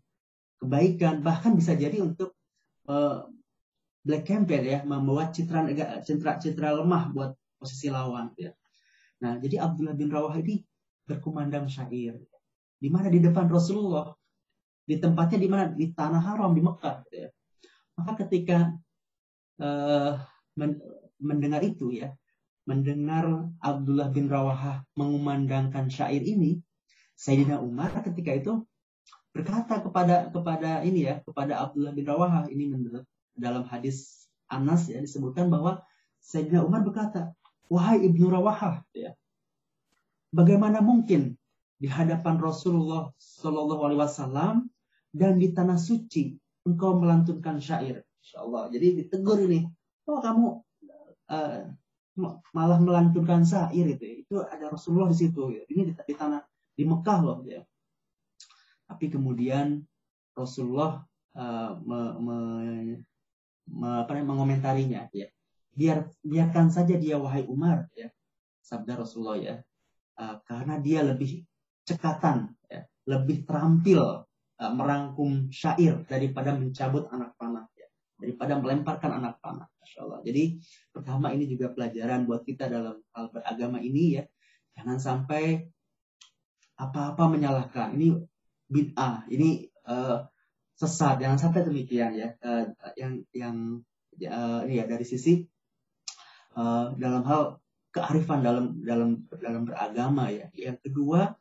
kebaikan, 0.57 1.21
bahkan 1.21 1.53
bisa 1.53 1.77
jadi 1.77 2.01
untuk 2.01 2.33
uh, 2.89 3.29
black 4.01 4.25
campaign 4.25 4.63
ya 4.63 4.79
membuat 4.87 5.35
citra 5.35 5.67
citra 6.01 6.41
citra 6.41 6.73
lemah 6.81 7.13
buat 7.13 7.31
posisi 7.59 7.91
lawan 7.93 8.33
ya. 8.39 8.55
Nah, 9.21 9.41
jadi 9.41 9.61
Abdullah 9.61 9.97
bin 9.97 10.13
Rawah 10.13 10.37
ini 10.37 10.61
berkumandang 11.05 11.67
syair. 11.67 12.17
Di 12.77 12.87
mana 12.93 13.09
di 13.09 13.17
depan 13.17 13.49
Rasulullah, 13.49 14.13
di 14.85 14.95
tempatnya 15.01 15.39
di 15.41 15.49
mana 15.49 15.63
di 15.73 15.89
tanah 15.89 16.21
haram 16.21 16.53
di 16.53 16.61
Mekah 16.61 16.97
ya. 17.09 17.29
Maka 17.97 18.25
ketika 18.25 18.77
uh, 19.57 20.21
men 20.53 20.77
mendengar 21.17 21.65
itu 21.65 21.89
ya, 21.89 22.13
mendengar 22.69 23.49
Abdullah 23.57 24.13
bin 24.13 24.29
Rawahah 24.29 24.85
mengumandangkan 24.93 25.89
syair 25.89 26.21
ini, 26.21 26.61
Sayyidina 27.17 27.57
Umar 27.57 27.89
ketika 28.05 28.37
itu 28.37 28.53
berkata 29.33 29.81
kepada 29.81 30.29
kepada 30.29 30.85
ini 30.85 31.09
ya, 31.09 31.25
kepada 31.25 31.57
Abdullah 31.65 31.93
bin 31.97 32.05
Rawahah 32.05 32.45
ini 32.53 32.69
dalam 33.33 33.65
hadis 33.65 34.29
Anas 34.47 34.87
ya 34.87 35.01
disebutkan 35.01 35.49
bahwa 35.49 35.81
Sayyidina 36.21 36.61
Umar 36.61 36.85
berkata, 36.85 37.33
"Wahai 37.67 38.05
Ibnu 38.05 38.29
Rawahah, 38.29 38.85
ya. 38.93 39.17
Bagaimana 40.29 40.83
mungkin 40.83 41.39
di 41.77 41.87
hadapan 41.87 42.41
Rasulullah 42.41 43.13
Shallallahu 43.17 43.81
alaihi 43.85 44.01
wasallam 44.01 44.55
dan 45.13 45.37
di 45.37 45.53
tanah 45.53 45.77
suci 45.77 46.35
engkau 46.67 46.99
melantunkan 46.99 47.63
syair?" 47.63 48.03
Insyaallah. 48.21 48.67
Jadi 48.75 48.87
ditegur 49.03 49.39
ini, 49.47 49.63
"Oh, 50.03 50.19
kamu 50.19 50.45
uh, 51.31 51.61
malah 52.51 52.79
melantunkan 52.81 53.47
syair 53.47 53.87
itu. 53.95 54.27
Itu 54.27 54.43
ada 54.43 54.73
Rasulullah 54.73 55.07
di 55.13 55.17
situ. 55.17 55.53
Ya. 55.53 55.63
Ini 55.69 55.81
di, 55.87 55.93
di 55.95 56.13
tanah 56.17 56.41
di 56.75 56.83
Mekah 56.83 57.19
loh 57.23 57.39
ya. 57.45 57.61
Tapi 58.87 59.05
kemudian 59.07 59.83
Rasulullah 60.35 61.01
uh, 61.37 61.71
me, 61.81 61.99
me, 62.21 62.37
apa 63.83 64.15
mengomentarinya 64.23 65.11
ya 65.11 65.27
biar 65.77 66.09
biarkan 66.25 66.73
saja 66.73 66.97
dia 66.97 67.19
wahai 67.21 67.45
Umar 67.45 67.85
ya 67.93 68.09
sabda 68.65 68.97
Rasulullah 68.97 69.37
ya 69.37 69.55
uh, 70.17 70.41
karena 70.47 70.81
dia 70.81 71.05
lebih 71.05 71.45
cekatan 71.85 72.49
ya 72.65 72.87
lebih 73.05 73.45
terampil 73.45 74.25
uh, 74.61 74.73
merangkum 74.73 75.49
syair 75.53 76.05
daripada 76.05 76.53
mencabut 76.53 77.09
anak 77.13 77.37
panah 77.37 77.65
ya. 77.77 77.87
Daripada 78.17 78.57
melemparkan 78.57 79.21
anak 79.21 79.37
panah 79.41 79.69
Masya 79.81 79.99
Allah. 80.03 80.19
Jadi 80.25 80.43
pertama 80.89 81.31
ini 81.31 81.45
juga 81.45 81.69
pelajaran 81.71 82.25
buat 82.25 82.41
kita 82.43 82.67
dalam 82.67 82.97
hal 83.13 83.25
beragama 83.29 83.77
ini 83.79 84.21
ya. 84.21 84.23
Jangan 84.77 84.97
sampai 84.97 85.65
apa-apa 86.77 87.23
menyalahkan. 87.29 87.97
Ini 87.97 88.17
bid'ah 88.69 89.25
ini 89.31 89.65
uh, 89.89 90.25
sesat. 90.77 91.21
Jangan 91.21 91.39
sampai 91.41 91.61
demikian 91.65 92.13
ya. 92.13 92.33
Uh, 92.41 92.73
yang 92.97 93.13
yang 93.33 93.55
uh, 94.25 94.61
ya 94.65 94.83
dari 94.85 95.05
sisi 95.05 95.45
uh, 96.57 96.93
dalam 96.97 97.25
hal 97.25 97.61
kearifan 97.93 98.45
dalam 98.45 98.81
dalam 98.85 99.25
dalam 99.41 99.61
beragama 99.65 100.29
ya. 100.29 100.49
Yang 100.53 100.77
kedua 100.85 101.33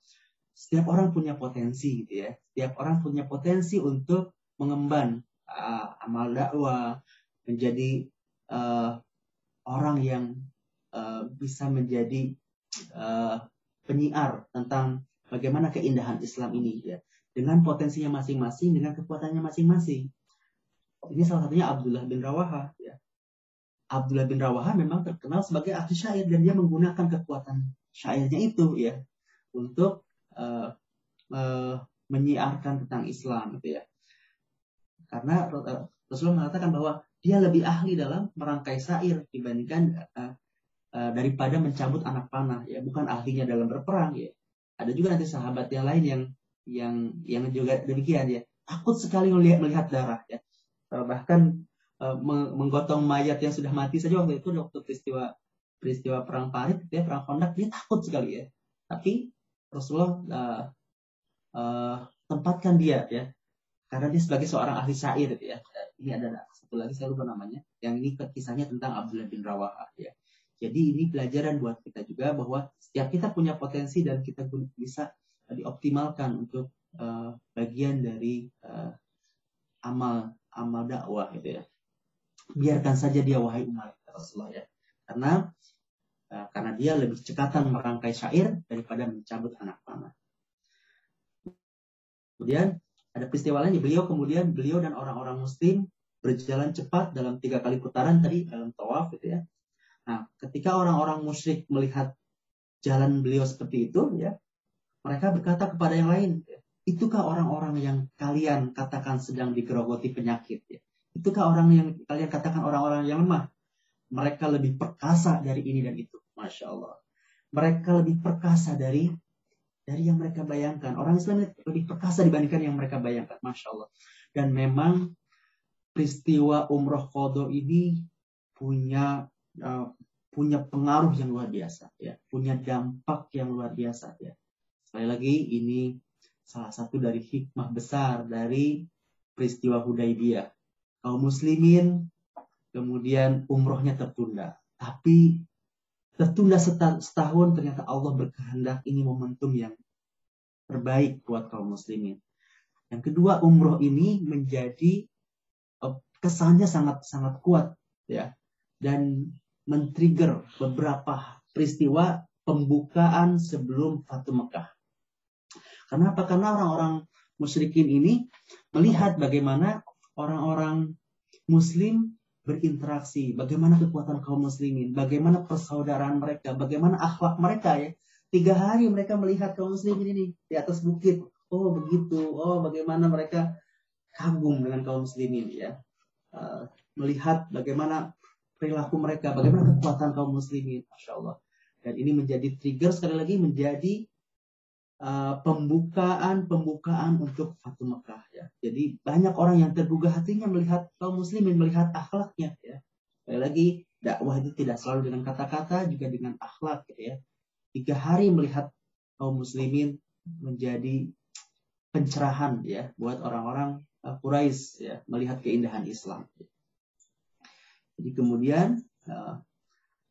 setiap 0.56 0.88
orang 0.88 1.12
punya 1.12 1.36
potensi 1.36 2.00
gitu 2.02 2.24
ya 2.24 2.30
setiap 2.32 2.80
orang 2.80 3.04
punya 3.04 3.28
potensi 3.28 3.76
untuk 3.76 4.32
mengemban 4.56 5.20
uh, 5.52 6.00
amal 6.00 6.32
dakwah 6.32 6.96
menjadi 7.44 8.08
uh, 8.48 8.96
orang 9.68 10.00
yang 10.00 10.24
uh, 10.96 11.28
bisa 11.28 11.68
menjadi 11.68 12.32
uh, 12.96 13.44
penyiar 13.84 14.48
tentang 14.56 15.04
bagaimana 15.28 15.68
keindahan 15.68 16.18
Islam 16.24 16.56
ini 16.56 16.80
ya 16.82 16.98
dengan 17.36 17.60
potensinya 17.60 18.16
masing-masing, 18.24 18.72
dengan 18.72 18.96
kekuatannya 18.96 19.44
masing-masing. 19.44 20.08
Ini 21.12 21.22
salah 21.28 21.44
satunya 21.44 21.68
Abdullah 21.68 22.08
bin 22.08 22.24
Rawaha. 22.24 22.72
Ya. 22.80 22.96
Abdullah 23.92 24.24
bin 24.24 24.40
Rawaha 24.40 24.72
memang 24.72 25.04
terkenal 25.04 25.44
sebagai 25.44 25.76
ahli 25.76 25.92
syair 25.92 26.24
dan 26.24 26.40
dia 26.40 26.56
menggunakan 26.56 27.06
kekuatan 27.12 27.76
syairnya 27.92 28.40
itu 28.40 28.80
ya 28.80 28.96
untuk 29.52 30.05
uh, 30.36 30.68
uh, 31.32 31.74
menyiarkan 32.12 32.86
tentang 32.86 33.08
Islam 33.10 33.58
gitu 33.58 33.80
ya. 33.80 33.82
Karena 35.10 35.50
Rasulullah 36.06 36.46
mengatakan 36.46 36.70
bahwa 36.70 37.02
dia 37.22 37.42
lebih 37.42 37.66
ahli 37.66 37.98
dalam 37.98 38.30
merangkai 38.38 38.78
syair 38.78 39.26
dibandingkan 39.30 39.94
daripada 40.90 41.58
mencabut 41.58 42.02
anak 42.06 42.30
panah 42.30 42.62
ya 42.66 42.82
bukan 42.82 43.06
ahlinya 43.06 43.46
dalam 43.46 43.66
berperang 43.70 44.14
ya. 44.18 44.30
Ada 44.78 44.94
juga 44.94 45.14
nanti 45.14 45.26
sahabat 45.26 45.70
yang 45.70 45.86
lain 45.86 46.02
yang 46.02 46.22
yang 46.66 46.94
yang 47.22 47.44
juga 47.54 47.78
demikian 47.86 48.26
ya 48.26 48.40
takut 48.66 48.98
sekali 48.98 49.30
melihat 49.30 49.62
melihat 49.62 49.86
darah 49.86 50.20
ya 50.26 50.42
eh, 50.92 51.04
bahkan 51.06 51.62
menggotong 52.52 53.08
mayat 53.08 53.40
yang 53.40 53.54
sudah 53.56 53.72
mati 53.72 53.96
saja 53.96 54.20
waktu 54.20 54.44
itu 54.44 54.52
waktu 54.52 54.84
peristiwa 54.84 55.32
peristiwa 55.80 56.28
perang 56.28 56.52
Parit 56.52 56.84
ya 56.92 57.00
perang 57.00 57.24
Kondak 57.24 57.56
dia 57.56 57.72
takut 57.72 58.04
sekali 58.04 58.36
ya 58.36 58.44
tapi 58.84 59.32
Rasulullah 59.70 60.12
uh, 60.30 60.62
uh, 61.56 61.96
tempatkan 62.26 62.76
dia 62.78 63.06
ya. 63.10 63.24
Karena 63.86 64.10
dia 64.10 64.18
sebagai 64.18 64.50
seorang 64.50 64.82
ahli 64.82 64.94
syair 64.94 65.38
ya. 65.38 65.62
Ini 66.02 66.18
ada 66.18 66.42
satu 66.50 66.74
lagi 66.74 66.92
saya 66.98 67.14
lupa 67.14 67.22
namanya. 67.22 67.62
Yang 67.78 67.94
ini 68.02 68.08
kisahnya 68.34 68.66
tentang 68.66 68.98
Abdullah 68.98 69.30
bin 69.30 69.46
Rawahah 69.46 69.94
ya. 69.94 70.10
Jadi 70.56 70.96
ini 70.96 71.12
pelajaran 71.12 71.60
buat 71.60 71.84
kita 71.84 72.02
juga 72.08 72.32
bahwa 72.32 72.66
setiap 72.80 73.12
kita 73.12 73.30
punya 73.30 73.54
potensi 73.54 74.00
dan 74.00 74.24
kita 74.24 74.48
bisa 74.74 75.12
dioptimalkan 75.46 76.34
untuk 76.34 76.72
uh, 76.98 77.36
bagian 77.52 78.00
dari 78.02 78.48
uh, 78.64 78.90
amal 79.84 80.34
amal 80.56 80.82
dakwah 80.88 81.30
gitu 81.36 81.60
ya. 81.60 81.62
Biarkan 82.56 82.96
saja 82.96 83.20
dia 83.20 83.38
wahai 83.38 83.68
umat 83.68 83.94
Rasulullah 84.08 84.50
ya. 84.56 84.64
Karena 85.06 85.46
uh, 86.32 86.46
karena 86.50 86.72
dia 86.74 86.92
lebih 86.96 87.18
cekatan 87.20 87.70
merangkai 87.70 88.12
syair 88.14 88.62
daripada 88.66 89.06
mencabut 89.06 89.52
anak 89.60 89.78
panah 89.86 90.12
kemudian 92.36 92.78
ada 93.16 93.26
peristiwa 93.28 93.64
lain 93.64 93.80
beliau 93.80 94.04
kemudian 94.04 94.52
beliau 94.52 94.78
dan 94.78 94.92
orang-orang 94.92 95.40
muslim 95.40 95.88
berjalan 96.26 96.74
cepat 96.74 97.14
dalam 97.14 97.38
tiga 97.38 97.62
kali 97.62 97.78
putaran 97.78 98.18
tadi 98.18 98.42
dalam 98.50 98.74
tawaf 98.74 99.14
gitu 99.14 99.38
ya. 99.38 99.40
Nah, 100.10 100.26
ketika 100.42 100.74
orang-orang 100.74 101.22
musyrik 101.22 101.70
melihat 101.70 102.14
jalan 102.82 103.22
beliau 103.22 103.46
seperti 103.46 103.90
itu 103.90 104.18
ya, 104.18 104.34
mereka 105.06 105.30
berkata 105.30 105.70
kepada 105.70 105.94
yang 105.94 106.10
lain, 106.10 106.30
itukah 106.82 107.22
orang-orang 107.22 107.74
yang 107.78 107.98
kalian 108.18 108.74
katakan 108.74 109.22
sedang 109.22 109.54
digerogoti 109.54 110.10
penyakit 110.10 110.66
ya? 110.66 110.82
Itukah 111.14 111.48
orang 111.54 111.68
yang 111.72 111.88
kalian 112.04 112.30
katakan 112.30 112.62
orang-orang 112.62 113.06
yang 113.06 113.22
lemah? 113.22 113.50
Mereka 114.12 114.46
lebih 114.50 114.78
perkasa 114.78 115.42
dari 115.42 115.66
ini 115.66 115.82
dan 115.82 115.96
itu. 115.98 116.16
Masya 116.36 116.64
Allah. 116.70 116.94
Mereka 117.50 117.90
lebih 118.04 118.22
perkasa 118.22 118.76
dari 118.78 119.10
dari 119.86 120.02
yang 120.06 120.18
mereka 120.18 120.42
bayangkan. 120.42 120.98
Orang 120.98 121.18
Islam 121.18 121.46
lebih 121.46 121.86
perkasa 121.86 122.26
dibandingkan 122.26 122.62
yang 122.62 122.74
mereka 122.74 122.98
bayangkan. 122.98 123.38
Masya 123.42 123.66
Allah. 123.74 123.88
Dan 124.34 124.52
memang 124.52 125.14
peristiwa 125.96 126.68
umroh 126.68 127.08
kodo 127.08 127.48
ini 127.48 128.04
punya 128.52 129.24
uh, 129.64 129.86
punya 130.36 130.60
pengaruh 130.60 131.16
yang 131.16 131.32
luar 131.32 131.48
biasa, 131.48 131.88
ya, 131.96 132.12
punya 132.28 132.60
dampak 132.60 133.32
yang 133.32 133.56
luar 133.56 133.72
biasa, 133.72 134.20
ya. 134.20 134.36
Sekali 134.84 135.08
lagi 135.08 135.34
ini 135.56 135.96
salah 136.44 136.68
satu 136.68 137.00
dari 137.00 137.24
hikmah 137.24 137.72
besar 137.72 138.28
dari 138.28 138.84
peristiwa 139.32 139.80
Hudaybiyah. 139.80 140.52
Kaum 141.00 141.24
muslimin 141.24 142.04
kemudian 142.76 143.48
umrohnya 143.48 143.96
tertunda, 143.96 144.60
tapi 144.76 145.40
tertunda 146.20 146.60
setahun 146.60 147.56
ternyata 147.56 147.88
Allah 147.88 148.12
berkehendak 148.12 148.84
ini 148.84 149.00
momentum 149.00 149.56
yang 149.56 149.72
terbaik 150.68 151.24
buat 151.24 151.48
kaum 151.48 151.72
muslimin. 151.72 152.20
Yang 152.92 153.12
kedua 153.12 153.40
umroh 153.40 153.80
ini 153.80 154.20
menjadi 154.20 155.08
eh, 155.80 155.96
kesannya 156.20 156.68
sangat 156.68 157.08
sangat 157.08 157.40
kuat 157.40 157.72
ya 158.04 158.36
dan 158.76 159.32
men-trigger 159.64 160.44
beberapa 160.60 161.40
peristiwa 161.56 162.20
pembukaan 162.44 163.40
sebelum 163.40 164.04
Fatu 164.04 164.36
Mekah. 164.36 164.68
Kenapa? 165.88 166.28
Karena 166.28 166.54
orang-orang 166.54 166.94
musyrikin 167.40 167.88
ini 167.88 168.28
melihat 168.70 169.16
bagaimana 169.16 169.82
orang-orang 170.14 170.94
muslim 171.50 172.15
berinteraksi, 172.46 173.34
bagaimana 173.34 173.74
kekuatan 173.82 174.22
kaum 174.22 174.46
muslimin, 174.46 174.94
bagaimana 174.94 175.42
persaudaraan 175.42 176.22
mereka, 176.22 176.54
bagaimana 176.54 176.94
akhlak 176.96 177.42
mereka 177.42 177.74
ya. 177.74 177.90
Tiga 178.30 178.54
hari 178.54 178.86
mereka 178.86 179.18
melihat 179.18 179.58
kaum 179.58 179.74
muslimin 179.74 180.14
ini 180.14 180.24
di 180.46 180.54
atas 180.54 180.80
bukit. 180.80 181.26
Oh 181.50 181.74
begitu, 181.74 182.22
oh 182.38 182.62
bagaimana 182.62 183.10
mereka 183.10 183.58
kagum 184.14 184.62
dengan 184.62 184.86
kaum 184.86 185.02
muslimin 185.02 185.50
ya. 185.50 185.74
Uh, 186.30 186.70
melihat 186.94 187.50
bagaimana 187.50 188.14
perilaku 188.62 188.94
mereka, 188.96 189.34
bagaimana 189.34 189.76
kekuatan 189.76 190.14
kaum 190.14 190.30
muslimin, 190.30 190.86
masya 190.86 191.18
Allah. 191.18 191.36
Dan 191.82 191.98
ini 191.98 192.14
menjadi 192.14 192.54
trigger 192.58 192.94
sekali 192.94 193.14
lagi 193.14 193.34
menjadi 193.38 194.06
Uh, 194.96 195.36
pembukaan 195.44 196.48
pembukaan 196.48 197.20
untuk 197.20 197.52
Fatu 197.60 197.84
Mekah 197.84 198.24
ya. 198.32 198.48
Jadi 198.64 198.96
banyak 199.04 199.36
orang 199.36 199.60
yang 199.60 199.76
tergugah 199.76 200.08
hatinya 200.08 200.48
melihat 200.48 200.88
kaum 200.96 201.20
muslimin 201.20 201.60
melihat 201.60 201.92
akhlaknya 201.92 202.56
ya. 202.64 202.80
Sekali 203.20 203.36
lagi 203.36 203.66
dakwah 204.00 204.40
itu 204.40 204.56
tidak 204.56 204.80
selalu 204.80 205.12
dengan 205.12 205.20
kata-kata 205.20 205.84
juga 205.92 206.08
dengan 206.08 206.32
akhlak 206.40 206.88
gitu 206.88 207.12
ya. 207.12 207.16
Tiga 207.76 207.92
hari 207.92 208.32
melihat 208.32 208.72
kaum 209.20 209.36
muslimin 209.36 210.00
menjadi 210.24 211.12
pencerahan 211.92 212.64
ya 212.64 212.92
buat 212.96 213.20
orang-orang 213.20 213.84
uh, 214.00 214.16
Quraisy 214.20 214.80
ya 214.80 215.04
melihat 215.12 215.44
keindahan 215.44 215.84
Islam. 215.84 216.24
Jadi 218.00 218.10
kemudian 218.16 218.80
uh, 219.12 219.44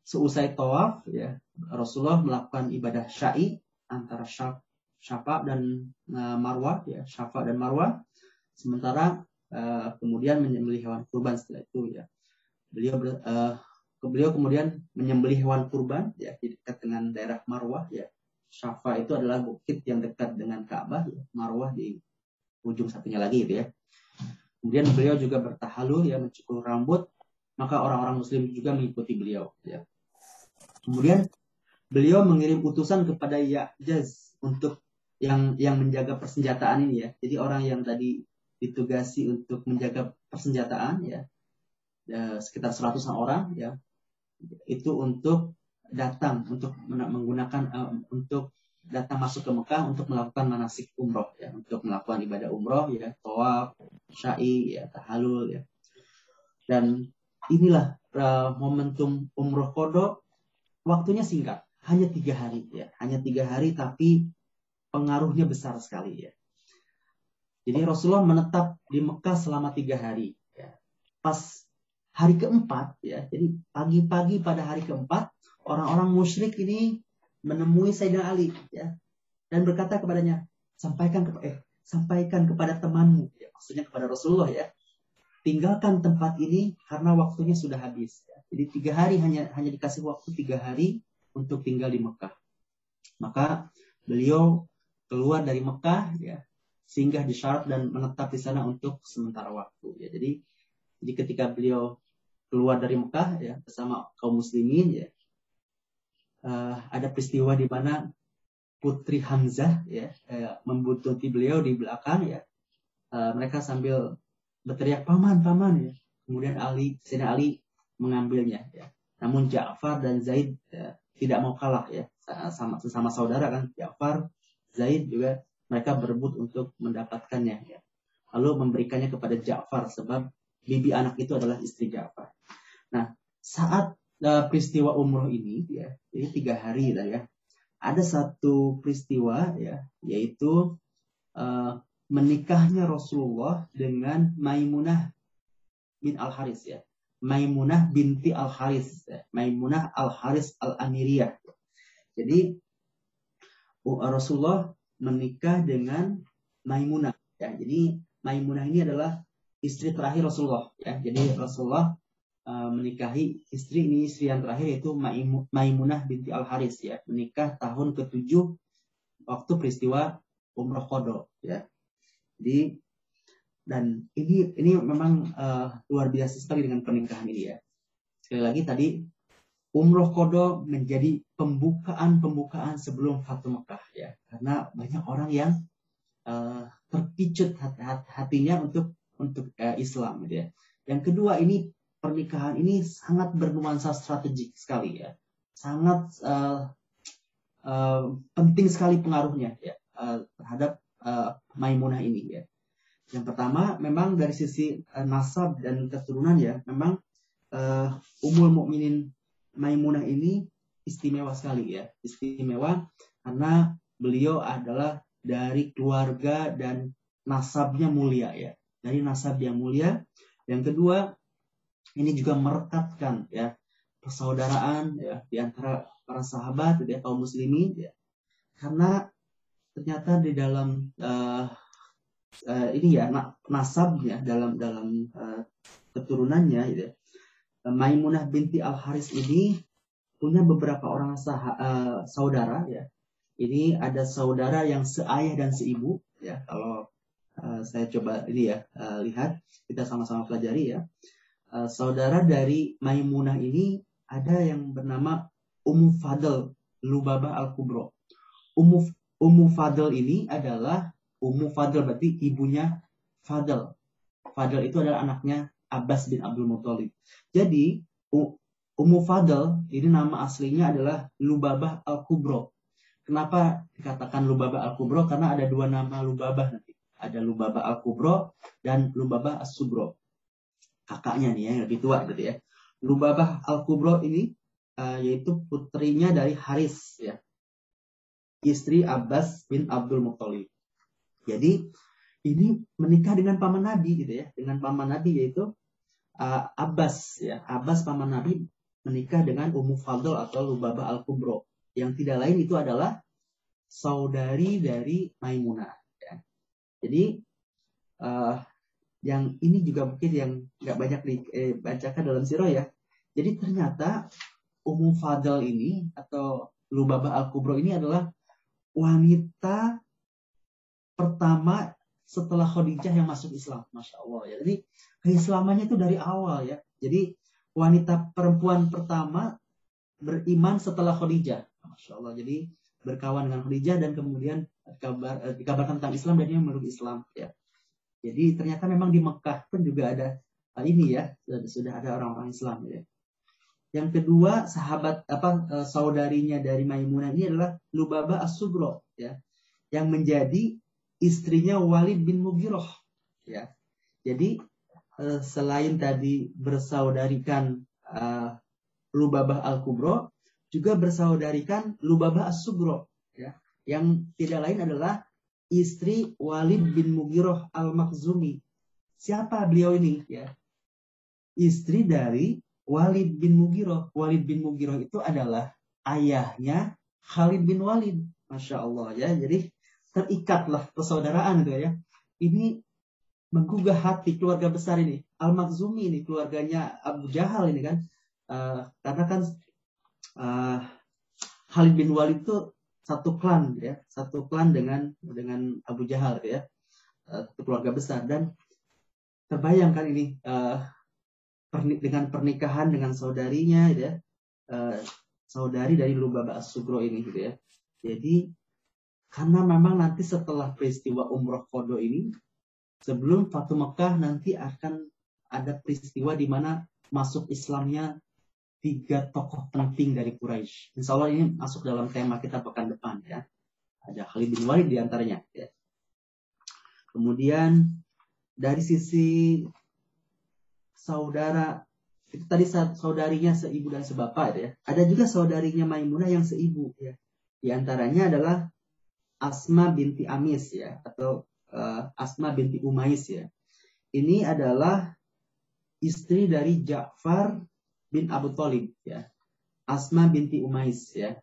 seusai 0.06 0.54
tawaf 0.54 1.06
ya 1.10 1.42
Rasulullah 1.74 2.22
melakukan 2.22 2.70
ibadah 2.70 3.10
syai 3.10 3.62
antara 3.90 4.26
syak 4.26 4.65
Syafa 5.06 5.46
dan 5.46 5.86
uh, 6.10 6.38
Marwah 6.42 6.82
ya, 6.90 7.06
Syafa 7.06 7.46
dan 7.46 7.62
Marwah. 7.62 8.02
Sementara 8.58 9.22
uh, 9.54 9.94
kemudian 10.02 10.42
menyembelih 10.42 10.90
hewan 10.90 11.06
kurban 11.14 11.38
setelah 11.38 11.62
itu 11.62 11.94
ya. 11.94 12.10
Beliau 12.74 12.98
ber, 12.98 13.22
uh, 13.22 13.54
beliau 14.02 14.34
kemudian 14.34 14.82
menyembelih 14.98 15.46
hewan 15.46 15.70
kurban 15.70 16.10
ya 16.18 16.34
di 16.42 16.58
dekat 16.58 16.82
dengan 16.82 17.14
daerah 17.14 17.46
Marwah 17.46 17.86
ya. 17.94 18.10
Syafa 18.50 18.98
itu 18.98 19.14
adalah 19.14 19.46
bukit 19.46 19.86
yang 19.86 20.02
dekat 20.02 20.40
dengan 20.40 20.66
Ka'bah, 20.66 21.06
ya. 21.06 21.22
Marwah 21.38 21.70
di 21.70 22.02
ujung 22.66 22.90
satunya 22.90 23.22
lagi 23.22 23.46
gitu 23.46 23.62
ya. 23.62 23.66
Kemudian 24.58 24.90
beliau 24.98 25.14
juga 25.22 25.38
bertahalul 25.38 26.10
ya 26.10 26.18
mencukur 26.18 26.66
rambut, 26.66 27.06
maka 27.62 27.78
orang-orang 27.78 28.18
muslim 28.18 28.50
juga 28.50 28.74
mengikuti 28.74 29.14
beliau 29.14 29.54
ya. 29.62 29.86
Kemudian 30.82 31.30
beliau 31.94 32.26
mengirim 32.26 32.66
utusan 32.66 33.06
kepada 33.06 33.38
Ya'jaz 33.38 34.34
untuk 34.42 34.85
yang 35.26 35.42
yang 35.58 35.76
menjaga 35.82 36.22
persenjataan 36.22 36.86
ini 36.86 36.96
ya. 37.02 37.10
Jadi 37.18 37.36
orang 37.42 37.62
yang 37.66 37.82
tadi 37.82 38.22
ditugasi 38.62 39.28
untuk 39.28 39.66
menjaga 39.66 40.14
persenjataan 40.32 41.04
ya, 41.04 41.22
ya 42.06 42.40
sekitar 42.40 42.72
100 42.72 43.02
orang 43.10 43.52
ya 43.58 43.76
itu 44.70 44.92
untuk 44.96 45.58
datang 45.90 46.46
untuk 46.50 46.76
menggunakan 46.90 47.64
uh, 47.72 47.90
untuk 48.14 48.54
datang 48.86 49.18
masuk 49.18 49.42
ke 49.46 49.52
Mekah 49.54 49.82
untuk 49.90 50.06
melakukan 50.10 50.46
manasik 50.46 50.94
umroh 50.98 51.34
ya 51.42 51.50
untuk 51.50 51.82
melakukan 51.82 52.22
ibadah 52.22 52.50
umroh 52.54 52.90
ya 52.94 53.18
tawaf 53.26 53.74
syai 54.14 54.78
ya 54.78 54.86
tahalul 54.94 55.50
ya 55.50 55.62
dan 56.70 57.10
inilah 57.50 57.98
uh, 58.14 58.54
momentum 58.58 59.30
umroh 59.34 59.74
kodok 59.74 60.22
waktunya 60.86 61.26
singkat 61.26 61.66
hanya 61.86 62.10
tiga 62.10 62.34
hari 62.38 62.66
ya 62.70 62.90
hanya 63.02 63.18
tiga 63.22 63.46
hari 63.50 63.74
tapi 63.74 64.30
pengaruhnya 64.96 65.44
besar 65.44 65.76
sekali 65.84 66.24
ya. 66.24 66.32
Jadi 67.68 67.84
Rasulullah 67.84 68.24
menetap 68.24 68.80
di 68.88 69.04
Mekah 69.04 69.36
selama 69.36 69.76
tiga 69.76 70.00
hari. 70.00 70.40
Ya. 70.56 70.72
Pas 71.20 71.68
hari 72.16 72.40
keempat, 72.40 72.96
ya, 73.04 73.28
jadi 73.28 73.52
pagi-pagi 73.76 74.40
pada 74.40 74.64
hari 74.64 74.88
keempat, 74.88 75.28
orang-orang 75.68 76.16
musyrik 76.16 76.56
ini 76.56 77.04
menemui 77.44 77.92
Sayyidina 77.92 78.24
Ali, 78.32 78.56
ya, 78.72 78.96
dan 79.52 79.68
berkata 79.68 80.00
kepadanya, 80.00 80.48
sampaikan 80.80 81.28
kepada 81.28 81.44
eh, 81.44 81.58
sampaikan 81.84 82.48
kepada 82.48 82.80
temanmu, 82.80 83.36
ya, 83.36 83.52
maksudnya 83.52 83.84
kepada 83.84 84.08
Rasulullah 84.08 84.48
ya, 84.48 84.72
tinggalkan 85.44 86.00
tempat 86.00 86.40
ini 86.40 86.80
karena 86.88 87.14
waktunya 87.14 87.54
sudah 87.54 87.78
habis. 87.78 88.24
Ya. 88.26 88.40
Jadi 88.50 88.64
tiga 88.80 88.92
hari 88.96 89.20
hanya 89.20 89.52
hanya 89.54 89.70
dikasih 89.76 90.02
waktu 90.08 90.34
tiga 90.34 90.58
hari 90.58 91.04
untuk 91.36 91.62
tinggal 91.62 91.92
di 91.92 92.00
Mekah. 92.02 92.34
Maka 93.20 93.70
beliau 94.08 94.66
keluar 95.06 95.46
dari 95.46 95.62
Mekah 95.62 96.18
ya 96.22 96.38
singgah 96.86 97.26
di 97.26 97.34
Syarab 97.34 97.66
dan 97.66 97.90
menetap 97.90 98.30
di 98.30 98.40
sana 98.40 98.62
untuk 98.62 99.02
sementara 99.06 99.50
waktu 99.50 100.06
ya. 100.06 100.08
Jadi 100.14 100.38
jadi 101.02 101.12
ketika 101.18 101.46
beliau 101.50 101.98
keluar 102.50 102.78
dari 102.78 102.96
Mekah 102.96 103.42
ya 103.42 103.54
bersama 103.62 104.06
kaum 104.22 104.40
muslimin 104.40 105.04
ya 105.04 105.08
uh, 106.46 106.78
ada 106.94 107.10
peristiwa 107.10 107.58
di 107.58 107.66
mana 107.66 108.06
putri 108.78 109.18
Hamzah 109.20 109.82
ya 109.90 110.14
uh, 110.30 110.62
membuntuti 110.64 111.28
beliau 111.34 111.60
di 111.60 111.74
belakang 111.74 112.30
ya. 112.30 112.40
Uh, 113.10 113.34
mereka 113.34 113.62
sambil 113.62 114.18
berteriak 114.62 115.04
paman 115.04 115.42
paman 115.42 115.92
ya. 115.92 115.94
Kemudian 116.26 116.58
Ali 116.58 116.98
Sayyidina 117.06 117.34
Ali 117.34 117.62
mengambilnya 118.02 118.66
ya. 118.74 118.90
Namun 119.22 119.48
Ja'far 119.48 120.04
dan 120.04 120.20
Zaid 120.22 120.58
ya, 120.70 120.98
tidak 121.16 121.40
mau 121.40 121.56
kalah 121.56 121.88
ya 121.90 122.06
sama 122.52 122.82
sesama 122.82 123.08
saudara 123.14 123.48
kan 123.48 123.72
Ja'far 123.78 124.28
Zaid 124.76 125.08
juga 125.08 125.40
mereka 125.72 125.96
berebut 125.96 126.36
untuk 126.36 126.76
mendapatkannya 126.78 127.58
ya. 127.66 127.80
Lalu 128.36 128.68
memberikannya 128.68 129.08
kepada 129.08 129.40
Ja'far 129.40 129.88
sebab 129.88 130.28
bibi 130.62 130.92
anak 130.92 131.16
itu 131.16 131.32
adalah 131.40 131.58
istri 131.64 131.88
Ja'far. 131.88 132.30
Nah, 132.92 133.16
saat 133.40 133.96
uh, 134.22 134.44
peristiwa 134.52 134.92
umroh 134.94 135.32
ini 135.32 135.64
ya, 135.72 135.96
jadi 136.12 136.28
tiga 136.36 136.54
hari 136.60 136.92
lah 136.92 137.08
ya. 137.08 137.22
ada 137.86 138.02
satu 138.02 138.82
peristiwa 138.82 139.54
ya 139.62 139.86
yaitu 140.02 140.74
uh, 141.38 141.74
menikahnya 142.10 142.90
Rasulullah 142.90 143.70
dengan 143.74 144.34
Maimunah 144.38 145.14
bin 146.02 146.18
Al 146.18 146.34
Haris 146.34 146.66
ya. 146.66 146.82
Maimunah 147.26 147.90
binti 147.90 148.30
Al 148.36 148.52
Haris, 148.52 149.10
ya. 149.10 149.26
Maimunah 149.34 149.90
Al 149.98 150.14
Haris 150.14 150.54
Al 150.62 150.78
Amiriyah. 150.78 151.34
Jadi 152.14 152.60
Rasulullah 153.86 154.74
menikah 154.98 155.62
dengan 155.62 156.18
Maimunah 156.66 157.14
ya. 157.38 157.54
Jadi 157.54 158.02
Maimunah 158.26 158.66
ini 158.66 158.82
adalah 158.82 159.22
istri 159.62 159.94
terakhir 159.94 160.26
Rasulullah 160.26 160.74
ya. 160.82 160.98
Jadi 160.98 161.38
Rasulullah 161.38 161.94
uh, 162.50 162.70
menikahi 162.74 163.46
istri 163.54 163.86
ini 163.86 164.10
istri 164.10 164.34
yang 164.34 164.42
terakhir 164.42 164.66
yaitu 164.66 164.98
Maimunah 165.54 166.10
binti 166.10 166.34
Al 166.34 166.50
Haris 166.50 166.82
ya. 166.82 166.98
Menikah 167.06 167.62
tahun 167.62 167.94
ke-7 167.94 168.32
waktu 169.30 169.52
peristiwa 169.62 170.18
Umrah 170.58 170.90
Qadha 170.90 171.30
ya. 171.46 171.62
Jadi 172.42 172.82
dan 173.66 174.06
ini 174.14 174.54
ini 174.58 174.78
memang 174.78 175.34
uh, 175.34 175.74
luar 175.90 176.14
biasa 176.14 176.38
sekali 176.38 176.66
dengan 176.66 176.82
pernikahan 176.86 177.26
ini 177.30 177.54
ya. 177.54 177.58
Sekali 178.22 178.42
lagi 178.42 178.62
tadi 178.66 178.88
umroh 179.76 180.16
kodo 180.16 180.64
menjadi 180.64 181.20
pembukaan-pembukaan 181.36 182.80
sebelum 182.80 183.28
Fatu 183.28 183.52
Mekah 183.52 183.84
ya. 183.92 184.16
Karena 184.32 184.72
banyak 184.72 185.04
orang 185.04 185.30
yang 185.36 185.52
uh, 186.24 186.72
terpicut 186.88 187.60
hati, 187.60 187.84
hatinya 188.08 188.64
untuk 188.64 188.96
untuk 189.20 189.52
uh, 189.60 189.76
Islam 189.76 190.24
gitu 190.24 190.36
ya. 190.40 190.48
Yang 190.88 191.12
kedua 191.12 191.44
ini 191.44 191.76
pernikahan 192.00 192.56
ini 192.56 192.88
sangat 192.88 193.36
bernuansa 193.36 193.92
strategik 193.92 194.56
sekali 194.56 195.04
ya. 195.04 195.12
Sangat 195.52 196.08
uh, 196.24 196.72
uh, 197.68 198.16
penting 198.32 198.72
sekali 198.72 199.04
pengaruhnya 199.04 199.60
ya 199.60 199.76
uh, 200.00 200.24
terhadap 200.40 200.80
uh, 201.04 201.36
Maimunah 201.60 202.00
ini 202.00 202.40
ya. 202.40 202.44
Yang 203.12 203.34
pertama 203.34 203.76
memang 203.84 204.16
dari 204.16 204.32
sisi 204.32 204.80
uh, 204.96 205.04
nasab 205.04 205.60
dan 205.60 205.92
keturunan 205.92 206.40
ya, 206.40 206.64
memang 206.64 206.96
uh, 207.52 208.00
Umul 208.24 208.56
Mukminin 208.56 209.15
Maimunah 209.56 210.04
ini 210.04 210.46
istimewa 210.86 211.34
sekali 211.34 211.80
ya, 211.80 211.90
istimewa 212.06 212.86
karena 213.26 213.74
beliau 213.98 214.44
adalah 214.44 215.02
dari 215.26 215.74
keluarga 215.74 216.54
dan 216.54 216.94
nasabnya 217.26 217.90
mulia 217.90 218.32
ya, 218.38 218.52
dari 218.84 219.02
nasab 219.02 219.42
yang 219.42 219.58
mulia. 219.58 220.06
Yang 220.46 220.72
kedua, 220.72 221.10
ini 221.98 222.14
juga 222.14 222.38
merekatkan 222.38 223.26
ya 223.34 223.58
persaudaraan 223.98 225.02
ya 225.02 225.26
di 225.26 225.42
antara 225.42 225.90
para 226.06 226.22
sahabat 226.22 226.86
ya 226.86 227.02
kaum 227.02 227.26
muslimin 227.26 227.74
ya. 227.74 227.92
Karena 228.54 229.10
ternyata 229.74 230.22
di 230.22 230.32
dalam 230.38 230.94
uh, 231.02 231.50
uh, 232.46 232.70
ini 232.78 232.96
ya 232.96 233.10
nasabnya 233.50 234.22
dalam 234.22 234.56
dalam 234.56 235.10
uh, 235.18 235.42
keturunannya. 235.98 236.64
Ya. 236.78 236.90
Maimunah 237.66 238.30
binti 238.30 238.62
Al 238.62 238.78
Haris 238.78 239.10
ini 239.10 239.58
punya 240.22 240.46
beberapa 240.46 240.86
orang 240.86 241.18
sah, 241.18 241.58
uh, 241.58 241.98
saudara 242.06 242.70
ya. 242.70 242.86
Ini 243.36 243.82
ada 243.82 244.08
saudara 244.08 244.64
yang 244.64 244.88
seayah 244.88 245.34
dan 245.36 245.52
seibu 245.52 246.00
ya. 246.24 246.46
Kalau 246.48 246.88
uh, 247.42 247.62
saya 247.66 247.90
coba 247.92 248.24
ini 248.30 248.54
ya 248.54 248.64
uh, 248.78 249.02
lihat 249.02 249.42
kita 249.66 249.84
sama-sama 249.84 250.30
pelajari 250.30 250.78
ya. 250.78 250.86
Uh, 251.50 251.68
saudara 251.68 252.22
dari 252.22 252.78
Maimunah 252.80 253.36
ini 253.42 253.82
ada 254.06 254.40
yang 254.40 254.72
bernama 254.72 255.26
Ummu 255.66 255.98
Fadl 255.98 256.54
Lubabah 256.86 257.34
Al 257.34 257.58
Kubro. 257.58 257.98
Ummu 258.56 258.78
Ummu 259.20 259.46
Fadl 259.52 259.90
ini 259.92 260.30
adalah 260.30 260.94
Ummu 261.20 261.50
Fadl 261.52 261.82
berarti 261.82 262.22
ibunya 262.22 262.78
Fadl. 263.26 263.74
Fadl 264.38 264.62
itu 264.62 264.78
adalah 264.80 265.02
anaknya 265.02 265.50
Abbas 265.72 266.08
bin 266.12 266.22
Abdul 266.22 266.48
Muthalib. 266.50 266.92
Jadi 267.34 267.82
Ummu 268.76 269.00
Fadl 269.08 269.64
ini 269.72 269.88
nama 269.88 270.28
aslinya 270.28 270.76
adalah 270.76 271.08
Lubabah 271.24 271.88
Al-Kubro. 271.88 272.52
Kenapa 273.06 273.64
dikatakan 273.72 274.28
Lubabah 274.28 274.66
Al-Kubro? 274.72 275.08
Karena 275.08 275.32
ada 275.32 275.48
dua 275.48 275.70
nama 275.72 276.04
Lubabah 276.04 276.52
nanti. 276.52 276.76
Ada 276.96 277.20
Lubabah 277.24 277.64
Al-Kubro 277.64 278.36
dan 278.64 278.92
Lubabah 278.96 279.40
As-Subro. 279.44 280.00
Kakaknya 280.88 281.36
nih 281.36 281.44
ya, 281.44 281.50
yang 281.54 281.62
lebih 281.68 281.80
tua 281.84 282.04
gitu 282.08 282.22
ya. 282.22 282.36
Lubabah 282.84 283.46
Al-Kubro 283.46 284.04
ini 284.04 284.32
uh, 284.80 285.00
yaitu 285.00 285.44
putrinya 285.48 286.12
dari 286.12 286.34
Haris 286.36 287.00
ya. 287.00 287.16
Istri 288.46 288.86
Abbas 288.86 289.48
bin 289.50 289.68
Abdul 289.72 290.02
Muthalib. 290.04 290.48
Jadi 291.26 291.68
ini 292.26 292.58
menikah 292.82 293.14
dengan 293.14 293.38
paman 293.38 293.62
Nabi 293.62 294.02
gitu 294.02 294.14
ya, 294.26 294.26
dengan 294.34 294.58
paman 294.58 294.90
Nabi 294.90 295.22
yaitu 295.22 295.54
uh, 296.18 296.44
Abbas 296.58 297.22
ya. 297.22 297.46
Abbas 297.46 297.86
paman 297.86 298.10
Nabi 298.10 298.42
menikah 298.86 299.22
dengan 299.22 299.54
Ummu 299.54 299.78
Fadl 299.78 300.18
atau 300.18 300.42
Lubaba 300.42 300.90
Al-Kubro. 300.90 301.46
Yang 301.78 302.02
tidak 302.02 302.26
lain 302.26 302.38
itu 302.42 302.58
adalah 302.58 302.98
saudari 303.70 304.58
dari 304.58 305.10
Maimunah. 305.22 305.74
Ya. 306.02 306.14
Jadi 306.82 307.04
uh, 308.02 308.42
yang 309.06 309.38
ini 309.38 309.62
juga 309.62 309.86
mungkin 309.86 310.12
yang 310.12 310.32
nggak 310.66 310.78
banyak 310.82 311.02
dibacakan 311.06 312.02
eh, 312.02 312.08
dalam 312.10 312.24
sirah 312.26 312.50
ya. 312.50 312.64
Jadi 313.14 313.30
ternyata 313.38 314.10
Ummu 314.66 314.98
Fadl 314.98 315.46
ini 315.46 315.86
atau 315.94 316.50
Lubaba 316.74 317.14
Al-Kubro 317.22 317.54
ini 317.62 317.78
adalah 317.78 318.10
wanita 318.74 319.78
pertama 320.98 321.75
setelah 322.06 322.46
Khadijah 322.46 322.94
yang 322.94 323.10
masuk 323.10 323.34
Islam, 323.34 323.66
masya 323.74 323.98
Allah 324.06 324.22
ya. 324.30 324.36
Jadi 324.46 324.56
keislamannya 325.02 325.66
itu 325.66 325.76
dari 325.76 325.98
awal 325.98 326.46
ya. 326.46 326.58
Jadi 326.78 327.18
wanita 327.58 328.14
perempuan 328.14 328.70
pertama 328.70 329.36
beriman 329.98 330.62
setelah 330.62 330.94
Khadijah, 330.94 331.42
masya 331.66 331.98
Allah. 331.98 332.14
Jadi 332.14 332.46
berkawan 332.86 333.28
dengan 333.28 333.42
Khadijah 333.42 333.78
dan 333.82 333.92
kemudian 333.98 334.46
dikabar, 334.62 335.18
eh, 335.26 335.36
dikabarkan 335.36 335.82
tentang 335.82 335.98
Islam 335.98 336.22
dan 336.22 336.26
dia 336.30 336.38
memeluk 336.38 336.66
Islam 336.70 337.02
ya. 337.18 337.34
Jadi 338.06 338.38
ternyata 338.38 338.70
memang 338.70 338.94
di 338.94 339.02
Mekah 339.02 339.50
pun 339.50 339.66
juga 339.66 339.98
ada 339.98 340.08
ini 340.62 340.94
ya 340.96 341.10
sudah, 341.26 341.42
sudah 341.50 341.74
ada 341.82 341.90
orang-orang 341.98 342.30
Islam 342.30 342.64
ya. 342.70 342.82
Yang 343.76 344.00
kedua 344.00 344.46
sahabat 344.48 345.04
apa 345.10 345.30
eh, 345.52 345.68
saudarinya 345.68 346.38
dari 346.40 346.64
Maimunah 346.64 347.12
ini 347.12 347.34
adalah 347.34 347.58
Lubaba 347.74 348.22
As-Sugro 348.22 348.86
ya 348.96 349.18
yang 349.74 349.90
menjadi 349.90 350.56
istrinya 351.02 351.60
Walid 351.60 352.04
bin 352.04 352.24
Mugiroh. 352.24 352.66
Ya. 353.26 353.52
Jadi 354.06 354.40
uh, 355.02 355.20
selain 355.20 355.82
tadi 355.82 356.30
bersaudarikan 356.36 357.66
uh, 357.90 358.38
Lubabah 358.96 359.44
Al-Kubro, 359.44 360.16
juga 360.54 360.78
bersaudarikan 360.80 361.76
Lubabah 361.84 362.32
As-Sugro. 362.32 362.88
Ya. 363.18 363.36
Yang 363.68 364.08
tidak 364.16 364.40
lain 364.46 364.60
adalah 364.72 365.04
istri 365.52 366.16
Walid 366.22 366.64
bin 366.72 366.96
Mugiroh 366.96 367.50
Al-Makhzumi. 367.52 368.40
Siapa 368.96 369.44
beliau 369.50 369.76
ini? 369.76 370.06
Ya. 370.08 370.32
Istri 371.36 371.84
dari 371.84 372.40
Walid 372.66 373.20
bin 373.20 373.36
Mugiroh. 373.36 373.92
Walid 373.92 374.24
bin 374.24 374.42
Mugiroh 374.42 374.80
itu 374.80 374.98
adalah 375.04 375.52
ayahnya 375.86 376.74
Khalid 377.04 377.44
bin 377.44 377.62
Walid. 377.62 378.02
Masya 378.26 378.58
Allah 378.64 378.96
ya. 378.98 379.10
Jadi 379.14 379.54
terikatlah 379.96 380.68
persaudaraan 380.76 381.48
gitu 381.48 381.56
ya. 381.56 381.72
Ini 382.20 382.60
menggugah 383.32 383.76
hati 383.76 384.20
keluarga 384.20 384.52
besar 384.52 384.80
ini. 384.84 385.00
Al-Makhzumi 385.24 385.88
ini 385.88 386.04
keluarganya 386.04 386.84
Abu 386.84 387.08
Jahal 387.08 387.56
ini 387.56 387.64
kan. 387.64 387.78
Uh, 388.26 388.68
karena 388.84 389.04
kan 389.08 389.22
uh, 390.20 390.60
Khalid 391.54 391.76
bin 391.80 391.96
Walid 391.96 392.28
itu 392.28 392.52
satu 392.86 393.18
klan 393.18 393.58
ya, 393.62 393.80
satu 393.90 394.26
klan 394.28 394.52
dengan 394.52 394.94
dengan 395.00 395.56
Abu 395.66 395.88
Jahal 395.88 396.20
ya. 396.28 396.44
Uh, 397.08 397.24
keluarga 397.40 397.72
besar 397.72 398.04
dan 398.04 398.36
terbayangkan 399.32 399.86
ini 399.88 400.20
uh, 400.28 400.60
perni 401.48 401.80
dengan 401.80 402.12
pernikahan 402.12 402.68
dengan 402.74 402.92
saudarinya 402.92 403.72
gitu 403.72 403.82
ya. 403.88 403.94
Uh, 404.52 404.78
saudari 405.26 405.76
dari 405.76 405.96
Lubaba 405.98 406.40
As-Sugro 406.40 406.80
ini 406.84 407.04
gitu 407.04 407.20
ya. 407.20 407.34
Jadi 407.84 408.32
karena 409.16 409.48
memang 409.48 409.80
nanti 409.80 410.04
setelah 410.04 410.52
peristiwa 410.52 411.08
umroh 411.08 411.48
kodo 411.48 411.80
ini, 411.80 412.12
sebelum 412.84 413.32
Fatu 413.32 413.56
Mekah 413.56 413.96
nanti 413.96 414.36
akan 414.36 414.84
ada 415.32 415.56
peristiwa 415.56 416.20
di 416.20 416.28
mana 416.28 416.60
masuk 416.92 417.32
Islamnya 417.32 417.96
tiga 418.60 419.08
tokoh 419.08 419.48
penting 419.56 419.96
dari 419.96 420.20
Quraisy. 420.20 420.76
Insya 420.76 421.00
Allah 421.00 421.16
ini 421.16 421.32
masuk 421.32 421.64
dalam 421.64 421.88
tema 421.88 422.20
kita 422.20 422.44
pekan 422.44 422.76
depan 422.76 423.00
ya. 423.08 423.24
Ada 423.88 424.04
Khalid 424.04 424.36
bin 424.36 424.44
Walid 424.52 424.68
di 424.68 424.84
antaranya. 424.84 425.24
Ya. 425.32 425.48
Kemudian 426.92 427.72
dari 428.36 428.60
sisi 428.60 429.48
saudara 430.76 431.64
itu 432.12 432.28
tadi 432.28 432.44
saudarinya 432.52 433.32
seibu 433.32 433.72
dan 433.72 433.88
sebapak 433.88 434.28
ya. 434.36 434.50
Ada 434.68 434.84
juga 434.92 435.08
saudarinya 435.08 435.64
Maimunah 435.64 436.12
yang 436.12 436.28
seibu 436.28 436.76
ya 436.84 437.00
Di 437.40 437.54
antaranya 437.56 438.12
adalah 438.12 438.36
Asma 439.26 439.74
binti 439.74 440.06
Amis 440.06 440.54
ya 440.54 440.78
atau 440.86 441.26
uh, 441.50 441.90
Asma 441.98 442.30
binti 442.38 442.62
Umais 442.62 443.10
ya. 443.10 443.26
Ini 443.96 444.28
adalah 444.28 444.94
istri 445.82 446.30
dari 446.30 446.62
Ja'far 446.62 447.40
bin 447.90 448.12
Abu 448.14 448.36
Thalib 448.38 448.76
ya. 448.86 449.02
Asma 449.66 450.06
binti 450.12 450.44
Umais 450.46 450.94
ya. 450.94 451.18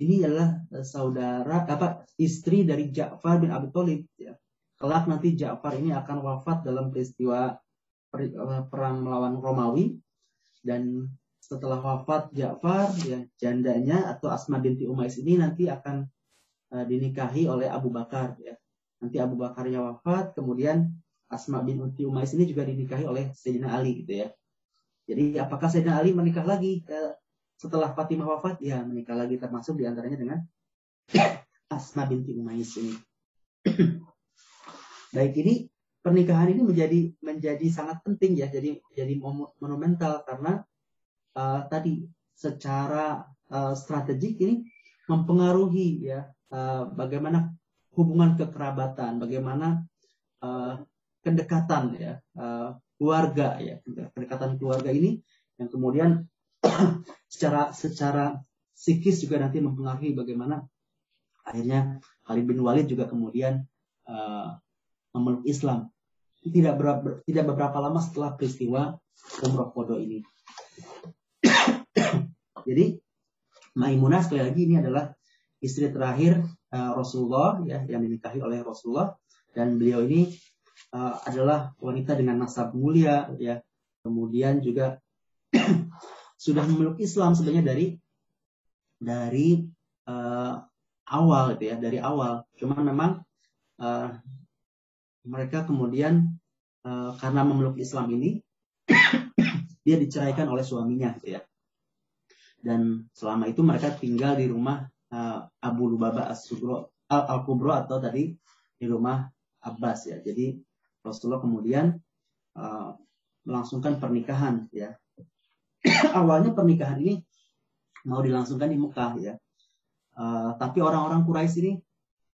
Ini 0.00 0.26
adalah 0.26 0.58
eh, 0.72 0.86
saudara 0.86 1.68
apa 1.68 2.08
istri 2.16 2.64
dari 2.64 2.88
Ja'far 2.94 3.42
bin 3.42 3.52
Abu 3.52 3.68
Thalib 3.74 4.08
ya. 4.16 4.32
Kelak 4.78 5.06
nanti 5.06 5.34
Ja'far 5.36 5.78
ini 5.78 5.94
akan 5.94 6.18
wafat 6.24 6.64
dalam 6.66 6.88
peristiwa 6.90 7.58
eh, 8.16 8.62
perang 8.70 9.02
melawan 9.04 9.38
Romawi 9.38 9.98
dan 10.62 11.10
setelah 11.42 11.82
wafat 11.82 12.30
Ja'far 12.32 12.94
ya 13.02 13.26
jandanya 13.36 14.08
atau 14.14 14.30
Asma 14.30 14.62
binti 14.62 14.86
Umais 14.86 15.18
ini 15.18 15.42
nanti 15.42 15.66
akan 15.66 16.06
uh, 16.72 16.84
dinikahi 16.88 17.46
oleh 17.46 17.68
Abu 17.68 17.92
Bakar 17.92 18.34
ya. 18.40 18.56
Nanti 18.98 19.20
Abu 19.20 19.36
Bakarnya 19.36 19.82
wafat 19.82 20.32
kemudian 20.32 20.88
Asma 21.32 21.64
binti 21.64 22.04
Umais 22.04 22.32
ini 22.36 22.44
juga 22.44 22.64
dinikahi 22.68 23.04
oleh 23.08 23.32
Sayyidina 23.32 23.72
Ali 23.72 24.04
gitu 24.04 24.24
ya. 24.24 24.28
Jadi 25.08 25.36
apakah 25.40 25.68
Sayyidina 25.68 26.00
Ali 26.00 26.16
menikah 26.16 26.44
lagi 26.44 26.84
uh, 26.88 27.16
setelah 27.56 27.94
Fatimah 27.94 28.26
wafat, 28.26 28.58
ya 28.58 28.82
menikah 28.82 29.14
lagi 29.14 29.38
termasuk 29.38 29.78
di 29.78 29.86
antaranya 29.86 30.18
dengan 30.18 30.38
Asma 31.76 32.04
binti 32.10 32.34
Umais 32.34 32.74
ini. 32.74 32.94
Baik 35.14 35.34
ini 35.40 35.70
pernikahan 36.02 36.50
ini 36.50 36.62
menjadi 36.66 37.00
menjadi 37.22 37.66
sangat 37.70 38.02
penting 38.02 38.34
ya, 38.34 38.50
jadi 38.50 38.76
jadi 38.92 39.14
monumental 39.62 40.26
karena 40.26 40.66
uh, 41.38 41.60
tadi 41.70 42.02
secara 42.34 43.22
uh, 43.52 43.74
strategik 43.78 44.40
ini 44.42 44.66
mempengaruhi 45.06 46.10
ya 46.10 46.26
uh, 46.52 46.86
bagaimana 46.92 47.50
hubungan 47.96 48.36
kekerabatan, 48.36 49.18
bagaimana 49.18 49.82
uh, 50.44 50.80
kedekatan 51.24 51.96
ya 51.96 52.12
uh, 52.36 52.76
keluarga 52.98 53.58
ya 53.58 53.78
kedekatan 54.14 54.58
keluarga 54.58 54.90
ini 54.90 55.22
yang 55.56 55.68
kemudian 55.70 56.10
secara 57.32 57.74
secara 57.74 58.38
psikis 58.74 59.22
juga 59.22 59.42
nanti 59.42 59.58
mempengaruhi 59.62 60.14
bagaimana 60.14 60.62
akhirnya 61.46 61.98
Khalid 62.26 62.44
bin 62.46 62.58
Walid 62.62 62.86
juga 62.90 63.06
kemudian 63.06 63.62
uh, 64.06 64.58
memeluk 65.14 65.46
Islam 65.46 65.90
tidak 66.42 66.74
ber, 66.74 66.86
tidak 67.22 67.44
beberapa 67.54 67.78
lama 67.78 68.02
setelah 68.02 68.34
peristiwa 68.34 68.98
Umroh 69.46 69.70
Kodo 69.70 70.02
ini. 70.02 70.18
Jadi 72.66 72.98
Maimunah 73.78 74.20
sekali 74.26 74.42
lagi 74.42 74.60
ini 74.66 74.76
adalah 74.82 75.08
istri 75.62 75.88
terakhir 75.94 76.42
uh, 76.74 76.92
Rasulullah 76.98 77.62
ya 77.62 77.86
yang 77.86 78.02
dinikahi 78.02 78.42
oleh 78.42 78.60
Rasulullah. 78.60 79.14
Dan 79.54 79.78
beliau 79.78 80.02
ini 80.02 80.32
uh, 80.92 81.22
adalah 81.24 81.70
wanita 81.78 82.18
dengan 82.18 82.42
nasab 82.42 82.74
mulia 82.74 83.30
ya. 83.38 83.62
Kemudian 84.02 84.58
juga 84.58 84.98
sudah 86.44 86.66
memeluk 86.66 86.98
Islam 86.98 87.38
sebenarnya 87.38 87.62
dari 87.62 87.86
dari 88.98 89.62
uh, 90.10 90.58
awal 91.14 91.54
gitu 91.54 91.70
ya 91.70 91.76
dari 91.78 92.02
awal. 92.02 92.42
Cuman 92.58 92.82
memang 92.82 93.10
uh, 93.78 94.10
mereka 95.22 95.62
kemudian 95.62 96.34
uh, 96.82 97.14
karena 97.22 97.46
memeluk 97.46 97.78
Islam 97.78 98.10
ini 98.10 98.42
dia 99.86 99.96
diceraikan 99.98 100.50
oleh 100.50 100.66
suaminya 100.66 101.14
gitu 101.22 101.38
ya. 101.38 101.40
Dan 102.62 103.10
selama 103.14 103.50
itu 103.50 103.62
mereka 103.66 103.90
tinggal 103.94 104.38
di 104.38 104.46
rumah 104.46 104.86
uh, 105.12 105.38
Abu 105.60 105.92
Lubaba 105.92 106.32
As-Sugro 106.32 106.96
Al-Kubro 107.12 107.76
atau 107.76 108.00
tadi 108.00 108.32
di 108.80 108.86
rumah 108.88 109.22
Abbas 109.62 110.08
ya 110.08 110.18
jadi 110.18 110.56
Rasulullah 111.04 111.44
kemudian 111.44 111.92
uh, 112.56 112.90
melangsungkan 113.44 114.00
pernikahan 114.00 114.66
ya 114.72 114.96
awalnya 116.18 116.56
pernikahan 116.56 116.98
ini 116.98 117.22
mau 118.06 118.22
dilangsungkan 118.22 118.70
di 118.70 118.78
Mekah 118.78 119.12
ya. 119.18 119.34
Uh, 120.12 120.52
tapi 120.60 120.84
orang-orang 120.84 121.24
Quraisy 121.24 121.58
ini 121.64 121.72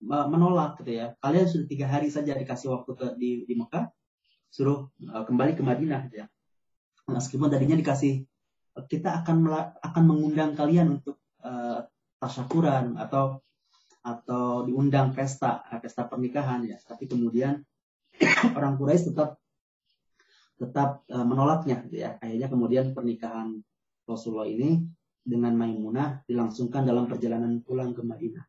menolak 0.02 0.82
gitu 0.82 0.98
ya. 0.98 1.14
Kalian 1.22 1.46
sudah 1.46 1.66
tiga 1.70 1.86
hari 1.86 2.10
saja 2.10 2.34
dikasih 2.34 2.74
waktu 2.74 2.90
ke 2.98 3.06
di, 3.16 3.30
di 3.46 3.54
Mekah, 3.54 3.86
suruh 4.50 4.90
uh, 5.08 5.24
kembali 5.24 5.54
ke 5.54 5.62
Madinah 5.62 6.10
ya. 6.10 6.26
Meskipun 7.06 7.50
tadinya 7.50 7.78
dikasih 7.78 8.26
kita 8.88 9.22
akan 9.22 9.46
akan 9.78 10.02
mengundang 10.06 10.56
kalian 10.56 11.00
untuk 11.00 11.20
uh, 11.44 11.84
tasyakuran 12.22 12.94
atau 12.94 13.42
atau 14.02 14.62
diundang 14.66 15.10
pesta 15.10 15.66
pesta 15.82 16.06
pernikahan 16.06 16.62
ya. 16.62 16.78
Tapi 16.78 17.10
kemudian 17.10 17.58
orang 18.58 18.78
Quraisy 18.78 19.10
tetap 19.10 19.42
tetap 20.62 21.02
uh, 21.10 21.26
menolaknya 21.26 21.82
gitu 21.90 22.06
ya. 22.06 22.22
Akhirnya 22.22 22.46
kemudian 22.46 22.94
pernikahan 22.94 23.58
Rasulullah 24.06 24.46
ini 24.46 24.78
dengan 25.22 25.54
Maimunah 25.58 26.22
dilangsungkan 26.26 26.86
dalam 26.86 27.10
perjalanan 27.10 27.62
pulang 27.62 27.94
ke 27.94 28.02
Madinah. 28.02 28.46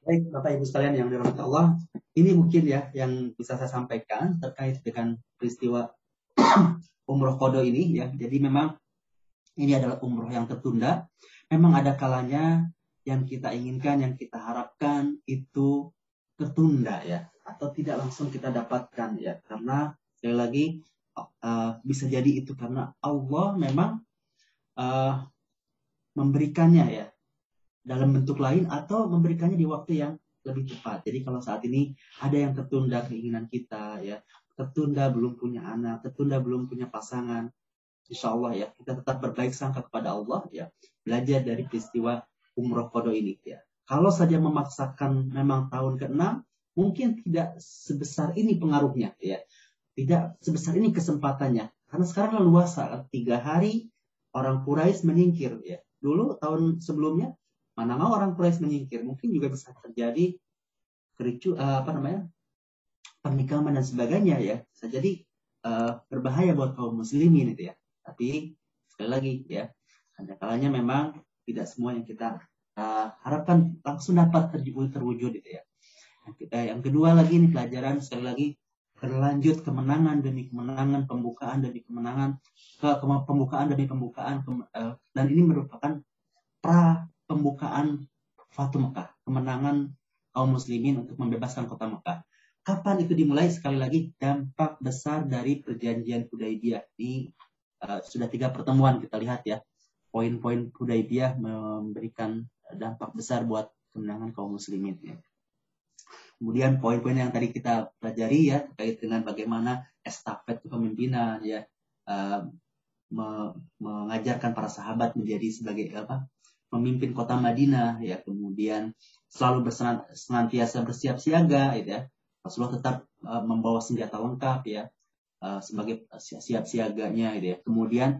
Baik, 0.00 0.32
Bapak 0.32 0.50
Ibu 0.58 0.64
sekalian 0.64 0.96
yang 0.96 1.08
dirahmati 1.12 1.42
Allah, 1.44 1.76
ini 2.16 2.34
mungkin 2.34 2.66
ya 2.66 2.88
yang 2.96 3.36
bisa 3.36 3.54
saya 3.54 3.68
sampaikan 3.68 4.40
terkait 4.42 4.80
dengan 4.82 5.14
peristiwa 5.36 5.92
umroh 7.10 7.36
kodo 7.36 7.60
ini 7.62 8.00
ya. 8.00 8.10
Jadi 8.10 8.42
memang 8.42 8.74
ini 9.58 9.72
adalah 9.74 9.98
umroh 10.04 10.30
yang 10.30 10.46
tertunda. 10.46 11.08
Memang 11.50 11.74
ada 11.74 11.98
kalanya 11.98 12.68
yang 13.02 13.26
kita 13.26 13.50
inginkan, 13.50 14.04
yang 14.04 14.14
kita 14.14 14.38
harapkan 14.38 15.18
itu 15.26 15.90
tertunda 16.38 17.02
ya, 17.02 17.26
atau 17.42 17.72
tidak 17.74 17.98
langsung 17.98 18.30
kita 18.30 18.54
dapatkan 18.54 19.18
ya, 19.18 19.42
karena 19.44 19.96
sekali 20.14 20.36
lagi 20.36 20.64
uh, 21.18 21.80
bisa 21.82 22.06
jadi 22.06 22.44
itu 22.44 22.54
karena 22.54 22.92
Allah 23.02 23.56
memang 23.56 24.04
uh, 24.78 25.26
memberikannya 26.14 26.86
ya 26.86 27.06
dalam 27.80 28.12
bentuk 28.12 28.38
lain 28.38 28.68
atau 28.68 29.08
memberikannya 29.08 29.56
di 29.56 29.66
waktu 29.66 29.92
yang 30.04 30.12
lebih 30.44 30.72
tepat. 30.72 31.04
Jadi 31.04 31.24
kalau 31.24 31.40
saat 31.40 31.64
ini 31.68 31.92
ada 32.20 32.36
yang 32.36 32.52
tertunda 32.56 33.04
keinginan 33.04 33.48
kita 33.48 34.00
ya, 34.00 34.20
tertunda 34.56 35.08
belum 35.12 35.36
punya 35.36 35.64
anak, 35.64 36.04
tertunda 36.04 36.40
belum 36.40 36.68
punya 36.68 36.88
pasangan, 36.88 37.48
insya 38.10 38.34
Allah 38.34 38.52
ya 38.52 38.66
kita 38.74 38.98
tetap 39.00 39.22
berbaik 39.22 39.54
sangka 39.54 39.86
kepada 39.86 40.18
Allah 40.18 40.44
ya, 40.50 40.66
belajar 41.06 41.46
dari 41.46 41.62
peristiwa 41.64 42.18
umroh 42.58 42.90
kodo 42.90 43.14
ini 43.14 43.38
ya. 43.46 43.62
Kalau 43.86 44.10
saja 44.10 44.38
memaksakan 44.38 45.34
memang 45.34 45.70
tahun 45.70 45.98
ke-6, 45.98 46.22
mungkin 46.78 47.22
tidak 47.22 47.58
sebesar 47.58 48.34
ini 48.38 48.58
pengaruhnya 48.58 49.14
ya 49.18 49.42
tidak 50.00 50.40
sebesar 50.40 50.80
ini 50.80 50.96
kesempatannya. 50.96 51.68
Karena 51.90 52.06
sekarang 52.08 52.40
leluasa, 52.40 53.04
tiga 53.10 53.42
hari 53.42 53.92
orang 54.32 54.62
Quraisy 54.62 55.04
menyingkir. 55.04 55.60
Ya. 55.66 55.84
Dulu 56.00 56.40
tahun 56.40 56.80
sebelumnya, 56.80 57.34
mana 57.76 58.00
mau 58.00 58.16
orang 58.16 58.38
Quraisy 58.38 58.64
menyingkir. 58.64 59.04
Mungkin 59.04 59.28
juga 59.28 59.52
bisa 59.52 59.74
terjadi 59.76 60.38
kericu, 61.20 61.58
uh, 61.58 61.84
apa 61.84 61.92
namanya, 61.92 62.30
pernikahan 63.20 63.74
dan 63.74 63.84
sebagainya 63.84 64.40
ya. 64.40 64.56
Bisa 64.72 64.86
jadi 64.86 65.20
uh, 65.66 66.00
berbahaya 66.08 66.56
buat 66.56 66.78
kaum 66.78 67.02
muslimin 67.02 67.52
itu 67.52 67.68
ya. 67.68 67.74
Tapi 68.04 68.54
sekali 68.88 69.08
lagi 69.08 69.32
ya, 69.46 69.68
ada 70.20 70.36
kalanya 70.36 70.68
memang 70.72 71.16
tidak 71.48 71.66
semua 71.66 71.96
yang 71.96 72.04
kita 72.04 72.40
uh, 72.76 73.06
harapkan 73.24 73.80
langsung 73.82 74.20
dapat 74.20 74.52
terwujud, 74.52 74.92
terwujud 74.92 75.30
gitu 75.40 75.48
ya. 75.48 75.62
Yang, 76.28 76.34
kita, 76.46 76.58
yang 76.70 76.80
kedua 76.84 77.16
lagi 77.16 77.32
ini 77.40 77.48
pelajaran 77.48 78.04
sekali 78.04 78.24
lagi 78.24 78.46
berlanjut 79.00 79.64
kemenangan 79.64 80.20
demi 80.20 80.52
kemenangan, 80.52 81.08
pembukaan 81.08 81.64
demi 81.64 81.80
kemenangan, 81.80 82.36
ke, 82.76 82.88
ke 83.00 83.04
pembukaan 83.24 83.66
demi 83.72 83.88
pembukaan, 83.88 84.44
ke, 84.44 84.50
uh, 84.76 84.94
dan 85.16 85.26
ini 85.32 85.42
merupakan 85.42 86.04
pra 86.60 87.08
pembukaan 87.24 88.04
Fatu 88.50 88.82
Mekah, 88.82 89.14
kemenangan 89.22 89.94
kaum 90.34 90.50
muslimin 90.58 91.06
untuk 91.06 91.16
membebaskan 91.16 91.70
kota 91.70 91.86
Mekah. 91.86 92.18
Kapan 92.60 93.06
itu 93.06 93.16
dimulai? 93.16 93.48
Sekali 93.48 93.78
lagi 93.80 94.12
dampak 94.20 94.82
besar 94.82 95.24
dari 95.24 95.62
perjanjian 95.62 96.28
Hudaybiyah 96.28 96.84
di 96.98 97.30
uh, 97.84 98.00
sudah 98.04 98.28
tiga 98.28 98.52
pertemuan 98.52 99.00
kita 99.00 99.16
lihat 99.20 99.42
ya. 99.44 99.58
Poin-poin 100.10 100.74
Hudaybiyah 100.74 101.38
memberikan 101.38 102.42
dampak 102.74 103.14
besar 103.14 103.46
buat 103.46 103.70
kemenangan 103.94 104.34
kaum 104.34 104.58
muslimin 104.58 104.98
ya. 105.02 105.16
Kemudian 106.40 106.80
poin-poin 106.82 107.14
yang 107.14 107.30
tadi 107.30 107.52
kita 107.54 107.94
pelajari 108.00 108.40
ya 108.50 108.58
terkait 108.64 108.98
dengan 108.98 109.22
bagaimana 109.22 109.86
estafet 110.02 110.64
kepemimpinan 110.64 111.44
ya 111.44 111.62
me 113.10 113.28
mengajarkan 113.82 114.54
para 114.54 114.70
sahabat 114.70 115.18
menjadi 115.18 115.50
sebagai 115.50 115.90
apa 115.98 116.30
memimpin 116.70 117.10
kota 117.10 117.34
Madinah 117.34 117.98
ya 117.98 118.22
kemudian 118.22 118.94
selalu 119.26 119.70
bersenantiasa 119.70 120.86
bersiap 120.86 121.18
siaga 121.18 121.74
gitu 121.74 121.98
ya 121.98 122.00
Rasulullah 122.46 122.74
tetap 122.78 122.96
uh, 123.26 123.42
membawa 123.42 123.82
senjata 123.82 124.22
lengkap 124.22 124.60
ya 124.70 124.82
uh, 125.42 125.60
sebagai 125.60 126.06
siap 126.20 126.64
siaganya 126.64 127.36
gitu 127.36 127.46
ya 127.52 127.58
kemudian 127.64 128.10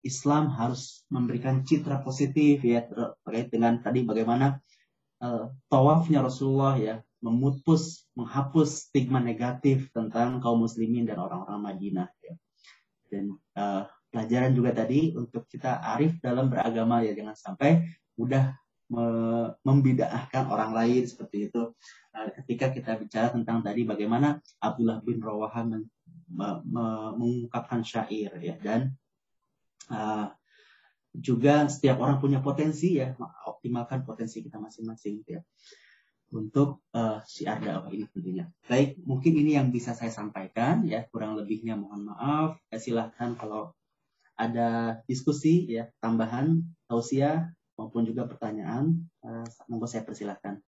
Islam 0.00 0.48
harus 0.56 1.04
memberikan 1.12 1.60
citra 1.60 2.00
positif 2.00 2.64
ya 2.64 2.88
terkait 2.88 3.52
dengan 3.52 3.84
tadi 3.84 4.00
bagaimana 4.02 4.56
uh, 5.20 5.52
tawafnya 5.68 6.24
Rasulullah 6.24 6.80
ya 6.80 7.04
memutus 7.20 8.08
menghapus 8.16 8.88
stigma 8.88 9.20
negatif 9.20 9.92
tentang 9.92 10.40
kaum 10.40 10.64
muslimin 10.64 11.04
dan 11.04 11.20
orang-orang 11.20 11.60
Madinah 11.60 12.08
ya. 12.24 12.34
Dan 13.12 13.36
uh, 13.60 13.84
pelajaran 14.08 14.56
juga 14.56 14.72
tadi 14.72 15.12
untuk 15.12 15.44
kita 15.46 15.84
arif 15.84 16.16
dalam 16.24 16.48
beragama 16.48 17.04
ya 17.04 17.12
jangan 17.12 17.36
sampai 17.36 17.84
mudah 18.16 18.56
membidahkan 19.62 20.50
orang 20.50 20.74
lain 20.74 21.06
seperti 21.06 21.48
itu. 21.48 21.70
Uh, 22.10 22.28
ketika 22.42 22.74
kita 22.74 22.98
bicara 22.98 23.30
tentang 23.30 23.62
tadi 23.62 23.86
bagaimana 23.86 24.42
Abdullah 24.58 24.98
bin 24.98 25.22
Rawaha 25.22 25.62
men, 25.62 25.86
me, 26.26 26.58
me, 26.66 26.84
mengungkapkan 27.14 27.86
syair 27.86 28.34
ya 28.42 28.58
dan 28.58 28.98
uh, 29.94 30.34
juga 31.14 31.70
setiap 31.70 32.02
orang 32.02 32.18
punya 32.18 32.42
potensi 32.42 32.98
ya 32.98 33.14
optimalkan 33.46 34.02
potensi 34.02 34.42
kita 34.42 34.58
masing-masing 34.58 35.22
ya 35.26 35.42
untuk 36.30 36.86
uh, 36.94 37.18
siar 37.26 37.58
dakwah 37.58 37.90
ini 37.90 38.06
tentunya. 38.06 38.46
Baik, 38.70 39.02
mungkin 39.02 39.34
ini 39.34 39.58
yang 39.58 39.74
bisa 39.74 39.98
saya 39.98 40.14
sampaikan 40.14 40.86
ya 40.86 41.02
kurang 41.10 41.34
lebihnya 41.34 41.74
mohon 41.74 42.06
maaf. 42.06 42.58
Ya, 42.70 42.78
silahkan 42.78 43.34
kalau 43.34 43.74
ada 44.38 45.02
diskusi 45.10 45.66
ya 45.68 45.90
tambahan 45.98 46.62
tausiah 46.86 47.50
maupun 47.80 48.04
juga 48.04 48.28
pertanyaan 48.28 48.92
uh, 49.24 49.46
monggo 49.72 49.88
saya 49.88 50.04
persilahkan. 50.04 50.58